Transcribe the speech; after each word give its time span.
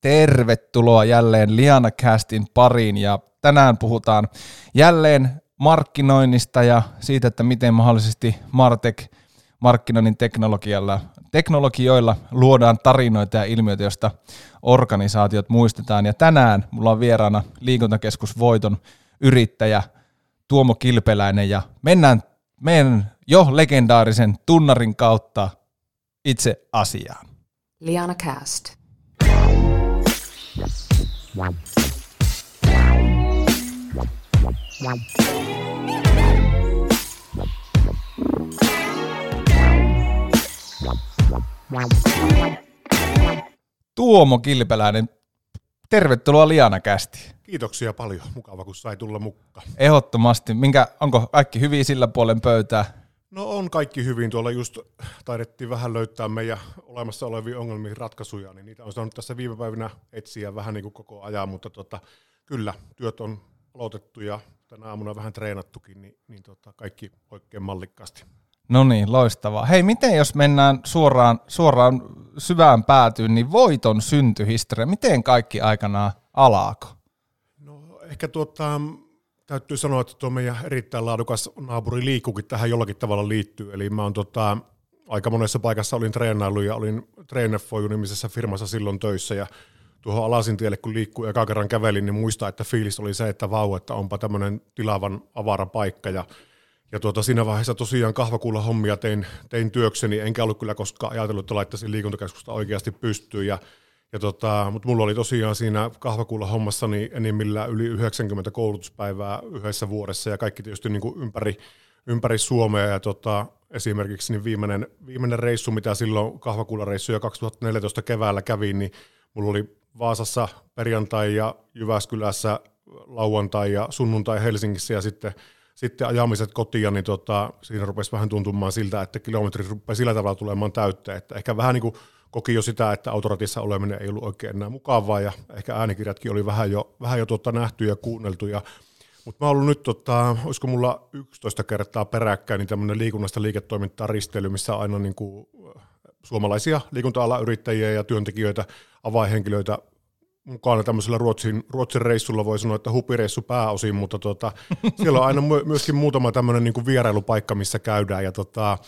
Tervetuloa 0.00 1.04
jälleen 1.04 1.56
Liana 1.56 1.90
Castin 1.90 2.46
pariin 2.54 2.96
ja 2.96 3.18
tänään 3.40 3.78
puhutaan 3.78 4.28
jälleen 4.74 5.42
markkinoinnista 5.56 6.62
ja 6.62 6.82
siitä, 7.00 7.28
että 7.28 7.42
miten 7.42 7.74
mahdollisesti 7.74 8.36
Martek 8.52 9.04
markkinoinnin 9.60 10.16
teknologialla, 10.16 11.00
teknologioilla 11.30 12.16
luodaan 12.30 12.78
tarinoita 12.82 13.36
ja 13.36 13.44
ilmiöitä, 13.44 13.82
joista 13.82 14.10
organisaatiot 14.62 15.48
muistetaan. 15.48 16.06
Ja 16.06 16.14
tänään 16.14 16.64
mulla 16.70 16.90
on 16.90 17.00
vieraana 17.00 17.42
liikuntakeskus 17.60 18.38
Voiton 18.38 18.76
yrittäjä 19.20 19.82
Tuomo 20.48 20.74
Kilpeläinen 20.74 21.48
ja 21.48 21.62
mennään 21.82 22.22
meidän 22.60 23.12
jo 23.26 23.48
legendaarisen 23.50 24.36
tunnarin 24.46 24.96
kautta 24.96 25.50
itse 26.24 26.68
asiaan. 26.72 27.26
Liana 27.80 28.14
Cast. 28.14 28.79
Tuomo 43.94 44.38
Kilpeläinen, 44.38 45.08
tervetuloa 45.90 46.48
Liana 46.48 46.80
Kästi. 46.80 47.34
Kiitoksia 47.42 47.92
paljon. 47.92 48.22
Mukava, 48.34 48.64
kun 48.64 48.74
sai 48.74 48.96
tulla 48.96 49.18
mukaan. 49.18 49.66
Ehdottomasti. 49.76 50.54
Minkä, 50.54 50.88
onko 51.00 51.26
kaikki 51.26 51.60
hyvin 51.60 51.84
sillä 51.84 52.08
puolen 52.08 52.40
pöytää? 52.40 52.99
No 53.30 53.50
on 53.50 53.70
kaikki 53.70 54.04
hyvin. 54.04 54.30
Tuolla 54.30 54.50
just 54.50 54.78
taidettiin 55.24 55.70
vähän 55.70 55.92
löytää 55.92 56.28
meidän 56.28 56.58
olemassa 56.86 57.26
olevia 57.26 57.58
ongelmia 57.60 57.94
ratkaisuja, 57.94 58.52
niin 58.52 58.66
niitä 58.66 58.84
on 58.84 58.92
saanut 58.92 59.14
tässä 59.14 59.36
viime 59.36 59.56
päivinä 59.56 59.90
etsiä 60.12 60.54
vähän 60.54 60.74
niin 60.74 60.82
kuin 60.82 60.92
koko 60.92 61.22
ajan, 61.22 61.48
mutta 61.48 61.70
tota, 61.70 62.00
kyllä, 62.46 62.74
työt 62.96 63.20
on 63.20 63.40
aloitettu 63.74 64.20
ja 64.20 64.40
tänä 64.68 64.86
aamuna 64.86 65.14
vähän 65.14 65.32
treenattukin, 65.32 66.02
niin, 66.02 66.18
niin 66.28 66.42
tota, 66.42 66.72
kaikki 66.72 67.12
oikein 67.30 67.62
mallikkaasti. 67.62 68.24
No 68.68 68.84
niin, 68.84 69.12
loistavaa. 69.12 69.66
Hei, 69.66 69.82
miten 69.82 70.16
jos 70.16 70.34
mennään 70.34 70.80
suoraan, 70.84 71.40
suoraan 71.46 72.02
syvään 72.38 72.84
päätyyn, 72.84 73.34
niin 73.34 73.52
voiton 73.52 74.02
syntyhistoria, 74.02 74.86
miten 74.86 75.22
kaikki 75.22 75.60
aikanaan 75.60 76.12
alaako? 76.34 76.88
No 77.58 78.00
ehkä 78.02 78.28
tuota, 78.28 78.80
täytyy 79.50 79.76
sanoa, 79.76 80.00
että 80.00 80.14
tuo 80.18 80.30
meidän 80.30 80.56
erittäin 80.64 81.06
laadukas 81.06 81.50
naapuri 81.60 82.04
Liikukin 82.04 82.44
tähän 82.44 82.70
jollakin 82.70 82.96
tavalla 82.96 83.28
liittyy. 83.28 83.72
Eli 83.72 83.90
mä 83.90 84.02
oon 84.02 84.12
tota, 84.12 84.56
aika 85.08 85.30
monessa 85.30 85.58
paikassa 85.58 85.96
olin 85.96 86.12
treenailu 86.12 86.60
ja 86.60 86.74
olin 86.74 87.08
Trainer-nimisessä 87.26 88.28
firmassa 88.28 88.66
silloin 88.66 88.98
töissä 88.98 89.34
ja 89.34 89.46
tuohon 90.02 90.24
Alasintielle 90.24 90.76
kun 90.76 90.94
liikkuu 90.94 91.24
eka 91.24 91.46
kerran 91.46 91.68
kävelin, 91.68 92.06
niin 92.06 92.14
muista, 92.14 92.48
että 92.48 92.64
fiilis 92.64 93.00
oli 93.00 93.14
se, 93.14 93.28
että 93.28 93.50
vau, 93.50 93.74
että 93.74 93.94
onpa 93.94 94.18
tämmöinen 94.18 94.62
tilavan 94.74 95.22
avara 95.34 95.66
paikka 95.66 96.10
ja 96.10 96.24
ja 96.92 97.00
tuota, 97.00 97.22
siinä 97.22 97.46
vaiheessa 97.46 97.74
tosiaan 97.74 98.14
kahvakuulla 98.14 98.60
hommia 98.60 98.96
tein, 98.96 99.26
tein 99.48 99.70
työkseni, 99.70 100.18
enkä 100.18 100.42
ollut 100.42 100.58
kyllä 100.58 100.74
koskaan 100.74 101.12
ajatellut, 101.12 101.44
että 101.44 101.54
laittaisin 101.54 101.92
liikuntakeskusta 101.92 102.52
oikeasti 102.52 102.90
pystyyn. 102.90 103.46
Ja, 103.46 103.58
ja 104.12 104.18
tota, 104.18 104.68
mutta 104.72 104.88
mulla 104.88 105.04
oli 105.04 105.14
tosiaan 105.14 105.54
siinä 105.54 105.90
kahvakuulla 105.98 106.46
hommassani 106.46 107.10
enimmillään 107.12 107.70
yli 107.70 107.86
90 107.86 108.50
koulutuspäivää 108.50 109.42
yhdessä 109.52 109.88
vuodessa 109.88 110.30
ja 110.30 110.38
kaikki 110.38 110.62
tietysti 110.62 110.88
niin 110.88 111.00
kuin 111.00 111.22
ympäri, 111.22 111.56
ympäri 112.06 112.38
Suomea. 112.38 112.86
Ja 112.86 113.00
tota, 113.00 113.46
esimerkiksi 113.70 114.32
niin 114.32 114.44
viimeinen, 114.44 114.86
viimeinen 115.06 115.38
reissu, 115.38 115.70
mitä 115.70 115.94
silloin 115.94 116.40
kahvakuulareissuja 116.40 117.20
2014 117.20 118.02
keväällä 118.02 118.42
kävin, 118.42 118.78
niin 118.78 118.92
mulla 119.34 119.50
oli 119.50 119.76
Vaasassa 119.98 120.48
perjantai 120.74 121.34
ja 121.34 121.54
Jyväskylässä 121.74 122.60
lauantai 123.06 123.72
ja 123.72 123.86
sunnuntai 123.90 124.42
Helsingissä 124.42 124.94
ja 124.94 125.00
sitten 125.00 125.34
sitten 125.74 126.06
ajamiset 126.06 126.52
kotiin, 126.52 126.94
niin 126.94 127.04
tota, 127.04 127.52
siinä 127.62 127.84
rupesi 127.84 128.12
vähän 128.12 128.28
tuntumaan 128.28 128.72
siltä, 128.72 129.02
että 129.02 129.18
kilometri 129.18 129.64
rupesi 129.68 129.98
sillä 129.98 130.14
tavalla 130.14 130.34
tulemaan 130.34 130.72
täytteen, 130.72 131.18
että 131.18 131.34
ehkä 131.34 131.56
vähän 131.56 131.74
niin 131.74 131.82
kuin 131.82 131.94
koki 132.30 132.54
jo 132.54 132.62
sitä, 132.62 132.92
että 132.92 133.10
autoratissa 133.12 133.60
oleminen 133.60 134.02
ei 134.02 134.08
ollut 134.08 134.24
oikein 134.24 134.56
enää 134.56 134.70
mukavaa 134.70 135.20
ja 135.20 135.32
ehkä 135.56 135.74
äänikirjatkin 135.74 136.32
oli 136.32 136.46
vähän 136.46 136.70
jo, 136.70 136.94
vähän 137.00 137.18
jo 137.18 137.26
tuota 137.26 137.52
nähty 137.52 137.84
ja 137.84 137.96
kuunneltu 137.96 138.46
ja 138.46 138.62
mutta 139.24 139.44
mä 139.44 139.48
oon 139.48 139.56
ollut 139.56 139.68
nyt, 139.68 139.82
tota, 139.82 140.36
olisiko 140.44 140.66
mulla 140.66 141.08
11 141.12 141.64
kertaa 141.64 142.04
peräkkäin, 142.04 142.58
niin 142.58 142.68
tämmöinen 142.68 142.98
liikunnasta 142.98 143.42
liiketoimintaa 143.42 144.06
risteily, 144.06 144.48
missä 144.48 144.76
aina 144.76 144.98
niin 144.98 145.14
kuin 145.14 145.46
suomalaisia 146.22 146.80
liikunta 146.90 147.38
yrittäjiä 147.42 147.90
ja 147.90 148.04
työntekijöitä, 148.04 148.64
avainhenkilöitä 149.02 149.78
mukana 150.50 150.82
tämmöisellä 150.82 151.18
Ruotsin, 151.18 151.64
Ruotsin 151.70 152.02
reissulla, 152.02 152.44
voi 152.44 152.58
sanoa, 152.58 152.76
että 152.76 152.90
hupireissu 152.90 153.42
pääosin, 153.42 153.94
mutta 153.94 154.18
tota, 154.18 154.52
siellä 155.02 155.20
on 155.20 155.26
aina 155.26 155.42
myöskin 155.64 155.94
muutama 155.94 156.32
tämmöinen 156.32 156.64
niin 156.64 156.86
vierailupaikka, 156.86 157.54
missä 157.54 157.78
käydään, 157.78 158.24
ja 158.24 158.32
tota, 158.32 158.78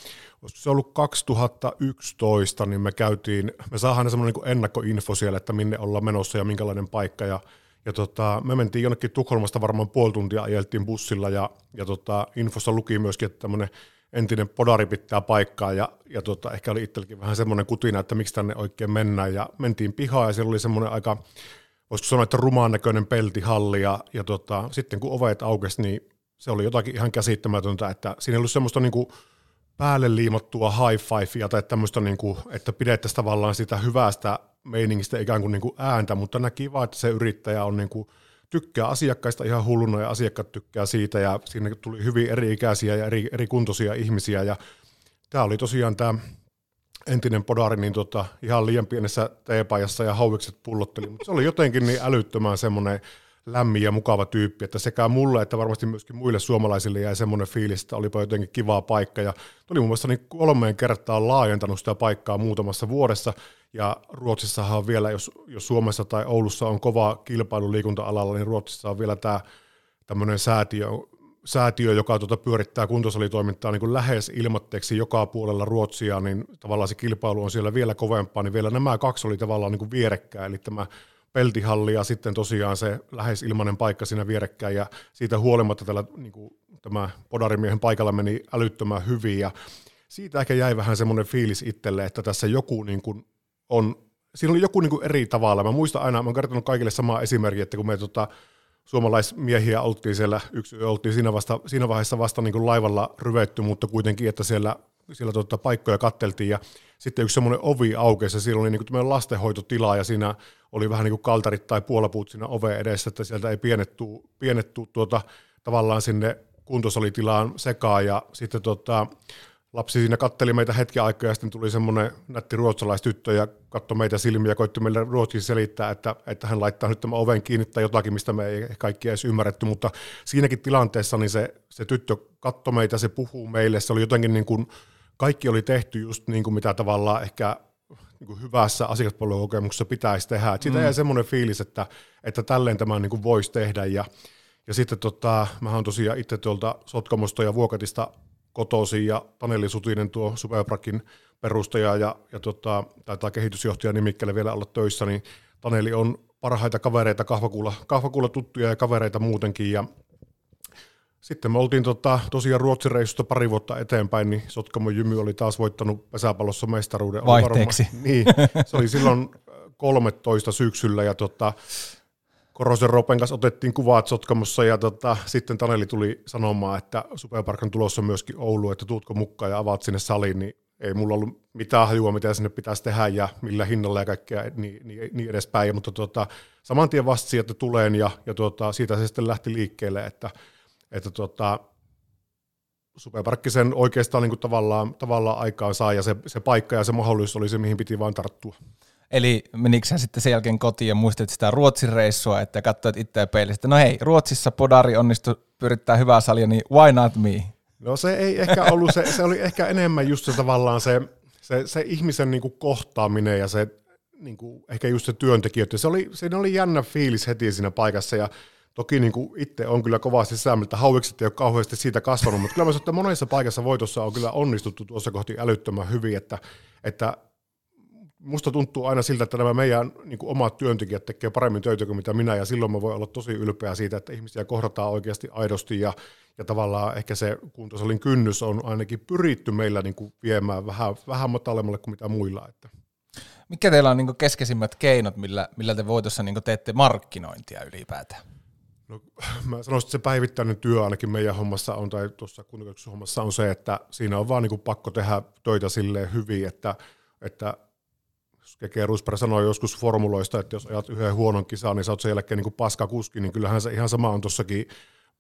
se 0.47 0.71
ollut 0.71 0.95
2011, 0.95 2.67
niin 2.67 2.81
me 2.81 2.93
käytiin, 2.93 3.53
me 3.71 3.79
saadaan 3.79 4.11
semmoinen 4.11 4.35
niin 4.35 4.49
ennakkoinfo 4.49 5.15
siellä, 5.15 5.37
että 5.37 5.53
minne 5.53 5.79
ollaan 5.79 6.05
menossa 6.05 6.39
ja 6.39 6.45
minkälainen 6.45 6.89
paikka, 6.89 7.25
ja, 7.25 7.41
ja 7.85 7.93
tota, 7.93 8.43
me 8.45 8.55
mentiin 8.55 8.83
jonnekin 8.83 9.11
Tukholmasta 9.11 9.61
varmaan 9.61 9.91
puoli 9.91 10.13
tuntia, 10.13 10.43
ajeltiin 10.43 10.87
bussilla, 10.87 11.31
ja, 11.31 11.51
ja 11.77 11.85
tota, 11.85 12.27
infossa 12.37 12.73
luki 12.73 12.99
myöskin, 12.99 13.27
että 13.27 13.39
tämmöinen 13.39 13.69
entinen 14.13 14.49
podari 14.49 14.87
pitää 14.87 15.21
paikkaa 15.21 15.73
ja, 15.73 15.89
ja 16.11 16.23
tota, 16.23 16.51
ehkä 16.51 16.71
oli 16.71 16.83
itselläkin 16.83 17.21
vähän 17.21 17.37
semmoinen 17.37 17.67
kutina, 17.67 18.01
että 18.01 18.15
miksi 18.15 18.35
tänne 18.35 18.55
oikein 18.57 18.91
mennään. 18.91 19.35
Ja 19.35 19.49
mentiin 19.59 19.93
pihaan 19.93 20.29
ja 20.29 20.33
siellä 20.33 20.51
oli 20.51 20.59
semmoinen 20.59 20.93
aika, 20.93 21.17
voisiko 21.91 22.09
sanoa, 22.09 22.23
että 22.23 22.37
rumaan 22.37 22.73
näköinen 22.73 23.07
peltihalli 23.07 23.83
ja, 23.83 24.01
ja 24.13 24.25
tota, 24.25 24.69
sitten 24.71 25.01
kun 25.01 25.13
ovet 25.13 25.43
aukesi, 25.43 25.83
niin 25.83 26.09
se 26.39 26.51
oli 26.51 26.65
jotakin 26.65 26.95
ihan 26.95 27.13
käsittämätöntä, 27.13 27.89
että 27.89 28.17
siinä 28.19 28.35
ei 28.35 28.39
ollut 28.39 28.51
semmoista 28.51 28.81
niin 28.81 28.93
kuin 28.93 29.07
päälle 29.77 30.17
liimattua 30.17 30.71
high 30.71 31.05
fivea 31.05 31.49
tai 31.49 31.63
tämmöistä, 31.63 32.01
niin 32.01 32.17
kuin, 32.17 32.39
että 32.51 32.73
pidettäisiin 32.73 33.17
tavallaan 33.17 33.55
sitä 33.55 33.77
hyvästä 33.77 34.39
meiningistä 34.65 35.19
ikään 35.19 35.41
kuin, 35.41 35.53
niin 35.53 35.63
kuin 35.63 35.75
ääntä, 35.79 36.15
mutta 36.15 36.39
näki 36.39 36.73
vaan, 36.73 36.85
että 36.85 36.97
se 36.97 37.09
yrittäjä 37.09 37.65
on 37.65 37.77
niin 37.77 37.89
kuin 37.89 38.09
tykkää 38.53 38.87
asiakkaista 38.87 39.45
ihan 39.45 39.65
hulluna 39.65 40.01
ja 40.01 40.11
asiakkaat 40.11 40.53
tykkää 40.53 40.87
siitä 40.87 41.21
ja 41.21 41.41
siinä 41.45 41.71
tuli 41.81 42.05
hyvin 42.05 42.31
eri-ikäisiä 42.31 42.97
ja 42.97 43.07
eri, 43.07 43.29
eri 43.33 43.47
kuntoisia 43.47 43.95
ihmisiä 43.95 44.43
ja 44.43 44.57
tämä 45.31 45.45
oli 45.45 45.57
tosiaan 45.57 45.97
tämä 45.97 46.15
entinen 47.07 47.45
podari 47.45 47.77
niin 47.77 47.93
tota, 47.93 48.25
ihan 48.43 48.67
liian 48.67 48.87
pienessä 48.87 49.31
teepajassa 49.45 50.05
ja 50.05 50.15
hauvikset 50.15 50.59
pullotteli, 50.63 51.07
mutta 51.07 51.25
se 51.25 51.31
oli 51.31 51.45
jotenkin 51.45 51.87
niin 51.87 51.99
älyttömän 52.03 52.59
semmoinen 52.59 53.01
lämmin 53.47 53.83
ja 53.83 53.93
mukava 53.93 54.27
tyyppi, 54.27 54.65
että 54.65 54.79
sekä 54.79 55.09
mulle 55.09 55.43
että 55.43 55.59
varmasti 55.59 55.87
myöskin 55.87 56.17
muille 56.17 56.39
suomalaisille 56.39 57.01
jäi 57.01 57.17
semmoinen 57.17 57.49
fiilis, 57.49 57.83
että 57.83 57.97
olipa 57.97 58.21
jotenkin 58.21 58.51
kivaa 58.53 58.83
paikka. 58.83 59.23
Ja 59.23 59.35
tuli 59.67 59.81
muun 59.81 59.89
muassa 59.89 60.09
niin 60.09 60.27
kolmeen 60.29 60.77
kertaan 60.77 61.29
laajentanut 61.29 61.79
sitä 61.79 61.95
paikkaa 61.95 62.39
muutamassa 62.39 62.89
vuodessa. 62.89 63.33
Ja 63.73 63.97
Ruotsissahan 64.09 64.79
on 64.79 64.87
vielä, 64.87 65.11
jos, 65.11 65.31
jos 65.47 65.67
Suomessa 65.67 66.05
tai 66.05 66.25
Oulussa 66.27 66.67
on 66.67 66.81
kova 66.81 67.23
kilpailu 67.25 67.73
liikunta-alalla, 67.73 68.35
niin 68.35 68.47
Ruotsissa 68.47 68.91
on 68.91 68.99
vielä 68.99 69.17
tämä 69.17 69.41
tämmöinen 70.07 70.39
säätiö, 70.39 70.89
säätiö, 71.45 71.93
joka 71.93 72.19
tuota 72.19 72.37
pyörittää 72.37 72.87
kuntosalitoimintaa 72.87 73.73
niin 73.73 73.81
kuin 73.81 73.93
lähes 73.93 74.29
ilmatteeksi 74.35 74.97
joka 74.97 75.27
puolella 75.27 75.65
Ruotsia, 75.65 76.21
niin 76.21 76.45
tavallaan 76.61 76.89
se 76.89 76.95
kilpailu 76.95 77.45
on 77.45 77.51
siellä 77.51 77.75
vielä 77.75 77.95
kovempaa, 77.95 78.43
niin 78.43 78.53
vielä 78.53 78.71
nämä 78.71 78.99
kaksi 78.99 79.27
oli 79.27 79.37
tavallaan 79.37 79.73
niin 79.73 79.79
kuin 79.79 79.91
vierekkäin, 79.91 80.47
eli 80.47 80.59
tämä 80.59 80.87
peltihalli 81.33 81.95
ja 81.95 82.05
sitten 82.05 82.35
tosiaan 82.35 82.77
se 82.77 83.01
lähes 83.13 83.43
ilmainen 83.43 83.77
paikka 83.77 84.05
siinä 84.05 84.27
vierekkäin, 84.27 84.77
ja 84.77 84.87
siitä 85.13 85.39
huolimatta 85.39 85.85
tällä, 85.85 86.05
niin 86.17 86.33
kuin, 86.33 86.51
tämä 86.83 87.11
podarimiehen 87.29 87.81
paikalla 87.81 88.13
meni 88.13 88.41
älyttömän 88.53 89.07
hyvin, 89.07 89.39
ja 89.39 89.51
siitä 90.09 90.41
ehkä 90.41 90.55
jäi 90.55 90.77
vähän 90.77 90.97
semmoinen 90.97 91.27
fiilis 91.27 91.63
itselle, 91.63 92.05
että 92.05 92.23
tässä 92.23 92.47
joku 92.47 92.83
niin 92.83 93.03
kuin 93.03 93.27
on, 93.69 93.97
siinä 94.35 94.53
oli 94.53 94.61
joku 94.61 94.81
niin 94.81 94.91
kuin 94.91 95.05
eri 95.05 95.27
tavalla. 95.27 95.65
Mä 95.65 95.73
muistan 95.73 96.03
aina, 96.03 96.23
mä 96.23 96.29
oon 96.29 96.35
kertonut 96.35 96.65
kaikille 96.65 96.91
samaa 96.91 97.21
esimerkkiä, 97.21 97.63
että 97.63 97.77
kun 97.77 97.87
me 97.87 97.97
tota, 97.97 98.29
suomalaismiehiä 98.85 99.83
oltiin 99.83 100.15
siellä, 100.15 100.41
yksi 100.53 100.77
oltiin 100.83 101.15
siinä, 101.15 101.33
vasta, 101.33 101.61
siinä 101.67 101.89
vaiheessa 101.89 102.19
vasta 102.19 102.43
niin 102.43 102.53
kuin 102.53 102.67
laivalla 102.67 103.15
ryvetty, 103.21 103.63
mutta 103.63 103.87
kuitenkin, 103.87 104.29
että 104.29 104.45
siellä, 104.45 104.77
siellä 105.15 105.33
tota, 105.33 105.59
paikkoja 105.59 105.99
katteltiin 105.99 106.51
ja 106.51 106.59
sitten 106.99 107.23
yksi 107.23 107.35
semmoinen 107.35 107.61
ovi 107.63 107.95
aukesi 107.95 108.37
ja 108.37 108.41
siellä 108.41 108.61
oli 108.61 108.71
niin 108.71 108.87
kuin 108.91 109.09
lastenhoitotila 109.09 109.97
ja 109.97 110.05
siinä 110.05 110.35
oli 110.73 110.91
vähän 110.91 111.05
niin 111.05 111.13
kuin 111.13 111.23
kaltarit 111.23 111.67
tai 111.67 111.81
puolapuut 111.81 112.29
siinä 112.29 112.47
ove 112.47 112.77
edessä, 112.77 113.09
että 113.09 113.25
sieltä 113.25 113.51
ei 113.51 113.57
pienettu, 113.57 114.31
pienettu 114.39 114.89
tuota, 114.93 115.21
tavallaan 115.65 116.03
sinne 116.03 116.37
kuntosalitilaan 116.65 117.53
sekaan 117.57 118.07
ja 118.07 118.23
sitten 118.33 118.63
tota, 118.63 119.07
lapsi 119.73 119.99
siinä 119.99 120.17
katteli 120.17 120.53
meitä 120.53 120.73
hetki 120.73 120.99
aikaa 120.99 121.29
ja 121.31 121.35
sitten 121.35 121.51
tuli 121.51 121.71
semmoinen 121.71 122.11
nätti 122.29 122.57
ruotsalaistyttö 122.57 123.33
ja 123.33 123.49
katsoi 123.69 123.99
meitä 123.99 124.19
silmiä 124.19 124.51
ja 124.51 124.55
koitti 124.55 124.81
meille 124.81 125.05
ruotsiksi 125.05 125.47
selittää, 125.47 125.91
että, 125.91 126.17
että 126.27 126.47
hän 126.47 126.61
laittaa 126.61 126.89
nyt 126.89 127.01
tämän 127.01 127.19
oven 127.19 127.43
kiinni 127.43 127.65
tai 127.65 127.83
jotakin, 127.83 128.13
mistä 128.13 128.33
me 128.33 128.47
ei 128.47 128.69
kaikki 128.79 129.09
edes 129.09 129.25
ymmärretty, 129.25 129.67
mutta 129.67 129.91
siinäkin 130.25 130.59
tilanteessa 130.59 131.17
niin 131.17 131.31
se, 131.31 131.55
se 131.69 131.85
tyttö 131.85 132.17
katsoi 132.41 132.75
meitä, 132.75 132.99
se 132.99 133.09
puhuu 133.09 133.47
meille, 133.47 133.81
se 133.81 133.93
oli 133.93 134.01
jotenkin 134.01 134.33
niin 134.33 134.45
kuin, 134.45 134.67
kaikki 135.23 135.49
oli 135.49 135.63
tehty 135.63 136.01
just 136.01 136.29
niin 136.29 136.43
kuin 136.45 136.55
mitä 136.55 136.75
tavallaan 136.75 137.23
ehkä 137.23 137.57
niin 138.21 138.43
hyvässä 138.43 138.87
asiakaspalvelukokemuksessa 138.87 139.85
pitäisi 139.85 140.29
tehdä. 140.29 140.55
Et 140.55 140.63
siitä 140.63 140.79
Mm. 140.79 140.85
jäi 140.85 140.95
semmoinen 140.95 141.25
fiilis, 141.25 141.61
että, 141.61 141.87
että 142.25 142.43
tälleen 142.43 142.77
tämä 142.77 142.99
niin 142.99 143.23
voisi 143.23 143.53
tehdä. 143.53 143.85
Ja, 143.85 144.05
ja 144.67 144.75
sitten 144.75 144.99
tota, 144.99 145.47
mä 145.61 145.75
oon 145.75 145.85
tosiaan 145.85 146.19
itse 146.19 146.39
tuolta 146.39 146.75
Sotkamosta 146.87 147.43
ja 147.43 147.55
Vuokatista 147.55 148.09
kotoisin 148.53 149.07
ja 149.07 149.25
Taneli 149.39 149.69
Sutinen 149.69 150.11
tuo 150.11 150.33
Superbrakin 150.37 151.03
perustaja 151.41 151.97
ja, 151.97 152.17
ja 152.33 152.41
tota, 152.41 152.85
taitaa 153.05 153.31
kehitysjohtaja 153.31 153.93
nimikkeelle 153.93 154.35
vielä 154.35 154.53
olla 154.53 154.67
töissä, 154.67 155.07
niin 155.07 155.23
Taneli 155.61 155.93
on 155.93 156.19
parhaita 156.41 156.79
kavereita, 156.79 157.25
kahvakuulla, 157.25 157.73
kahvakuulla 157.87 158.29
tuttuja 158.29 158.69
ja 158.69 158.77
kavereita 158.77 159.19
muutenkin 159.19 159.73
ja 159.73 159.85
sitten 161.23 161.51
me 161.51 161.59
oltiin 161.59 161.83
tota, 161.83 162.21
tosiaan 162.31 162.61
Ruotsin 162.61 162.93
reissusta 162.93 163.25
pari 163.25 163.51
vuotta 163.51 163.79
eteenpäin, 163.79 164.31
niin 164.31 164.43
Sotkamon 164.49 164.97
Jymy 164.97 165.21
oli 165.21 165.35
taas 165.35 165.59
voittanut 165.59 166.11
pesäpallossa 166.11 166.67
mestaruuden. 166.67 167.27
Vaihteeksi. 167.27 167.83
Varma, 167.83 168.03
niin, 168.05 168.27
se 168.67 168.77
oli 168.77 168.89
silloin 168.89 169.31
13 169.77 170.53
syksyllä 170.53 171.03
ja 171.03 171.15
tota, 171.15 171.53
Korosen 172.53 172.91
Ropen 172.91 173.19
kanssa 173.19 173.35
otettiin 173.35 173.75
kuvat 173.75 174.07
Sotkamossa 174.07 174.65
ja 174.65 174.79
tota, 174.79 175.17
sitten 175.27 175.59
Taneli 175.59 175.87
tuli 175.87 176.23
sanomaan, 176.27 176.79
että 176.79 177.05
Superpark 177.15 177.63
on 177.63 177.71
tulossa 177.71 178.03
myöskin 178.03 178.37
Oulu, 178.39 178.71
että 178.71 178.85
tuutko 178.85 179.15
mukaan 179.15 179.51
ja 179.51 179.59
avaat 179.59 179.83
sinne 179.83 179.99
saliin, 179.99 180.39
niin 180.39 180.53
ei 180.81 180.95
mulla 180.95 181.15
ollut 181.15 181.43
mitään 181.53 181.89
hajua, 181.89 182.13
mitä 182.13 182.35
sinne 182.35 182.49
pitäisi 182.49 182.83
tehdä 182.83 183.09
ja 183.09 183.29
millä 183.43 183.65
hinnalla 183.65 184.01
ja 184.01 184.07
kaikkea 184.07 184.45
niin, 184.57 184.87
niin, 184.89 185.11
niin 185.13 185.31
edespäin, 185.31 185.75
mutta 185.75 185.93
tota, 185.93 186.27
saman 186.63 186.89
tien 186.89 187.07
vastasi, 187.07 187.39
että 187.39 187.55
tuleen 187.55 187.95
ja, 187.95 188.11
ja 188.27 188.35
tota, 188.35 188.73
siitä 188.73 188.97
se 188.97 189.07
sitten 189.07 189.29
lähti 189.29 189.53
liikkeelle, 189.53 190.07
että, 190.07 190.31
että 190.93 191.11
tota, 191.11 191.61
Superparkki 192.97 193.51
sen 193.51 193.75
oikeastaan 193.75 194.23
niin 194.23 194.31
kuin 194.31 194.41
tavallaan, 194.41 194.95
tavallaan 194.95 195.39
aikaan 195.39 195.75
saa 195.75 195.93
ja 195.93 196.03
se, 196.03 196.17
se 196.27 196.41
paikka 196.41 196.77
ja 196.77 196.85
se 196.85 196.93
mahdollisuus 196.93 197.37
oli 197.37 197.49
se, 197.49 197.59
mihin 197.59 197.77
piti 197.77 197.99
vain 197.99 198.15
tarttua. 198.15 198.55
Eli 199.11 199.45
menikö 199.57 199.87
sä 199.87 199.99
sitten 199.99 200.23
sen 200.23 200.31
jälkeen 200.31 200.59
kotiin 200.59 200.89
ja 200.89 200.95
muistit 200.95 201.31
sitä 201.31 201.51
Ruotsin 201.51 201.93
reissua, 201.93 202.41
että 202.41 202.63
katsoit 202.63 202.97
itseä 202.97 203.27
peilistä, 203.27 203.69
no 203.69 203.77
hei, 203.77 203.99
Ruotsissa 204.01 204.51
Podari 204.51 204.97
onnistui 204.97 205.37
pyrittää 205.59 205.97
hyvää 205.97 206.21
salia, 206.21 206.47
niin 206.47 206.63
why 206.73 206.93
not 206.93 207.17
me? 207.17 207.43
No 207.79 207.97
se 207.97 208.17
ei 208.17 208.41
ehkä 208.41 208.65
ollut, 208.65 208.91
se, 208.95 209.13
se 209.13 209.25
oli 209.25 209.41
ehkä 209.41 209.67
enemmän 209.67 210.09
just 210.09 210.25
se 210.25 210.33
tavallaan 210.33 210.81
se, 210.81 211.01
se, 211.41 211.67
se 211.67 211.85
ihmisen 211.87 212.31
niin 212.31 212.41
kuin 212.41 212.55
kohtaaminen 212.59 213.39
ja 213.39 213.49
se 213.49 213.67
niin 214.21 214.37
kuin, 214.37 214.65
ehkä 214.69 214.89
just 214.89 215.07
se 215.07 215.13
työntekijöiden, 215.13 215.79
se 215.79 215.89
oli, 215.89 216.11
siinä 216.13 216.39
oli 216.39 216.55
jännä 216.55 216.83
fiilis 216.83 217.27
heti 217.27 217.53
siinä 217.53 217.71
paikassa 217.71 218.17
ja 218.17 218.29
toki 218.75 219.01
niin 219.01 219.13
kuin 219.13 219.31
itse 219.37 219.67
on 219.67 219.83
kyllä 219.83 219.99
kovasti 219.99 220.37
sisämiltä, 220.37 220.77
hauikset 220.77 221.23
ei 221.23 221.27
ole 221.27 221.33
kauheasti 221.33 221.77
siitä 221.77 222.01
kasvanut, 222.01 222.41
mutta 222.41 222.55
kyllä 222.55 222.71
mä 222.73 222.77
että 222.77 222.93
monessa 222.93 223.27
paikassa 223.27 223.65
voitossa 223.65 224.05
on 224.05 224.13
kyllä 224.13 224.31
onnistuttu 224.31 224.85
tuossa 224.85 225.11
kohti 225.11 225.35
älyttömän 225.39 225.91
hyvin, 225.91 226.17
että, 226.17 226.39
että 226.85 227.17
musta 228.19 228.51
tuntuu 228.51 228.87
aina 228.87 229.03
siltä, 229.03 229.25
että 229.25 229.39
nämä 229.39 229.55
meidän 229.55 229.93
niin 230.05 230.19
kuin 230.19 230.31
omat 230.31 230.57
työntekijät 230.57 231.07
tekee 231.07 231.31
paremmin 231.31 231.63
töitä 231.63 231.87
kuin 231.87 231.97
mitä 231.97 232.13
minä, 232.13 232.37
ja 232.37 232.45
silloin 232.45 232.73
mä 232.73 232.81
voin 232.81 232.97
olla 232.97 233.07
tosi 233.07 233.33
ylpeä 233.33 233.75
siitä, 233.75 233.97
että 233.97 234.13
ihmisiä 234.13 234.45
kohdataan 234.45 234.91
oikeasti 234.91 235.29
aidosti, 235.33 235.81
ja, 235.81 235.93
ja 236.39 236.45
tavallaan 236.45 236.99
ehkä 236.99 237.15
se 237.15 237.39
kuntosalin 237.53 238.01
kynnys 238.01 238.43
on 238.43 238.65
ainakin 238.65 239.01
pyritty 239.01 239.51
meillä 239.51 239.83
niin 239.83 239.95
kuin 239.95 240.15
viemään 240.23 240.67
vähän, 240.67 240.95
vähän 241.07 241.31
matalemmalle 241.31 241.79
kuin 241.79 241.93
mitä 241.93 242.09
muilla. 242.09 242.49
Että. 242.49 242.69
Mikä 243.49 243.71
teillä 243.71 243.91
on 243.91 243.97
niin 243.97 244.17
keskeisimmät 244.17 244.75
keinot, 244.75 245.17
millä, 245.17 245.49
millä 245.57 245.75
te 245.75 245.87
voitossa 245.87 246.23
niin 246.23 246.43
teette 246.45 246.73
markkinointia 246.73 247.65
ylipäätään? 247.65 248.23
No, 248.93 249.01
mä 249.57 249.63
sanoisin, 249.63 249.87
että 249.87 249.93
se 249.93 249.99
päivittäinen 249.99 250.57
työ 250.57 250.85
ainakin 250.85 251.11
meidän 251.11 251.37
hommassa 251.37 251.75
on, 251.75 251.91
tai 251.91 252.09
tuossa 252.09 252.45
hommassa 252.87 253.23
on 253.23 253.33
se, 253.33 253.51
että 253.51 253.81
siinä 253.91 254.19
on 254.19 254.29
vaan 254.29 254.43
niin 254.43 254.51
kuin 254.51 254.61
pakko 254.61 254.91
tehdä 254.91 255.23
töitä 255.43 255.69
silleen 255.69 256.13
hyvin, 256.13 256.47
että, 256.47 256.75
että 257.21 257.57
Keke 258.59 258.87
Rusper 258.87 259.19
sanoi 259.19 259.45
joskus 259.45 259.79
formuloista, 259.79 260.41
että 260.41 260.57
jos 260.57 260.67
ajat 260.67 260.89
yhden 260.89 261.15
huonon 261.15 261.47
kisan, 261.47 261.77
niin 261.77 261.85
sä 261.85 261.93
oot 261.93 262.01
sen 262.01 262.09
jälkeen 262.09 262.37
niin 262.37 262.45
kuin 262.45 262.55
paskakuski, 262.55 263.21
niin 263.21 263.33
kyllähän 263.33 263.61
se 263.61 263.73
ihan 263.73 263.89
sama 263.89 264.11
on 264.11 264.21
tuossakin 264.21 264.69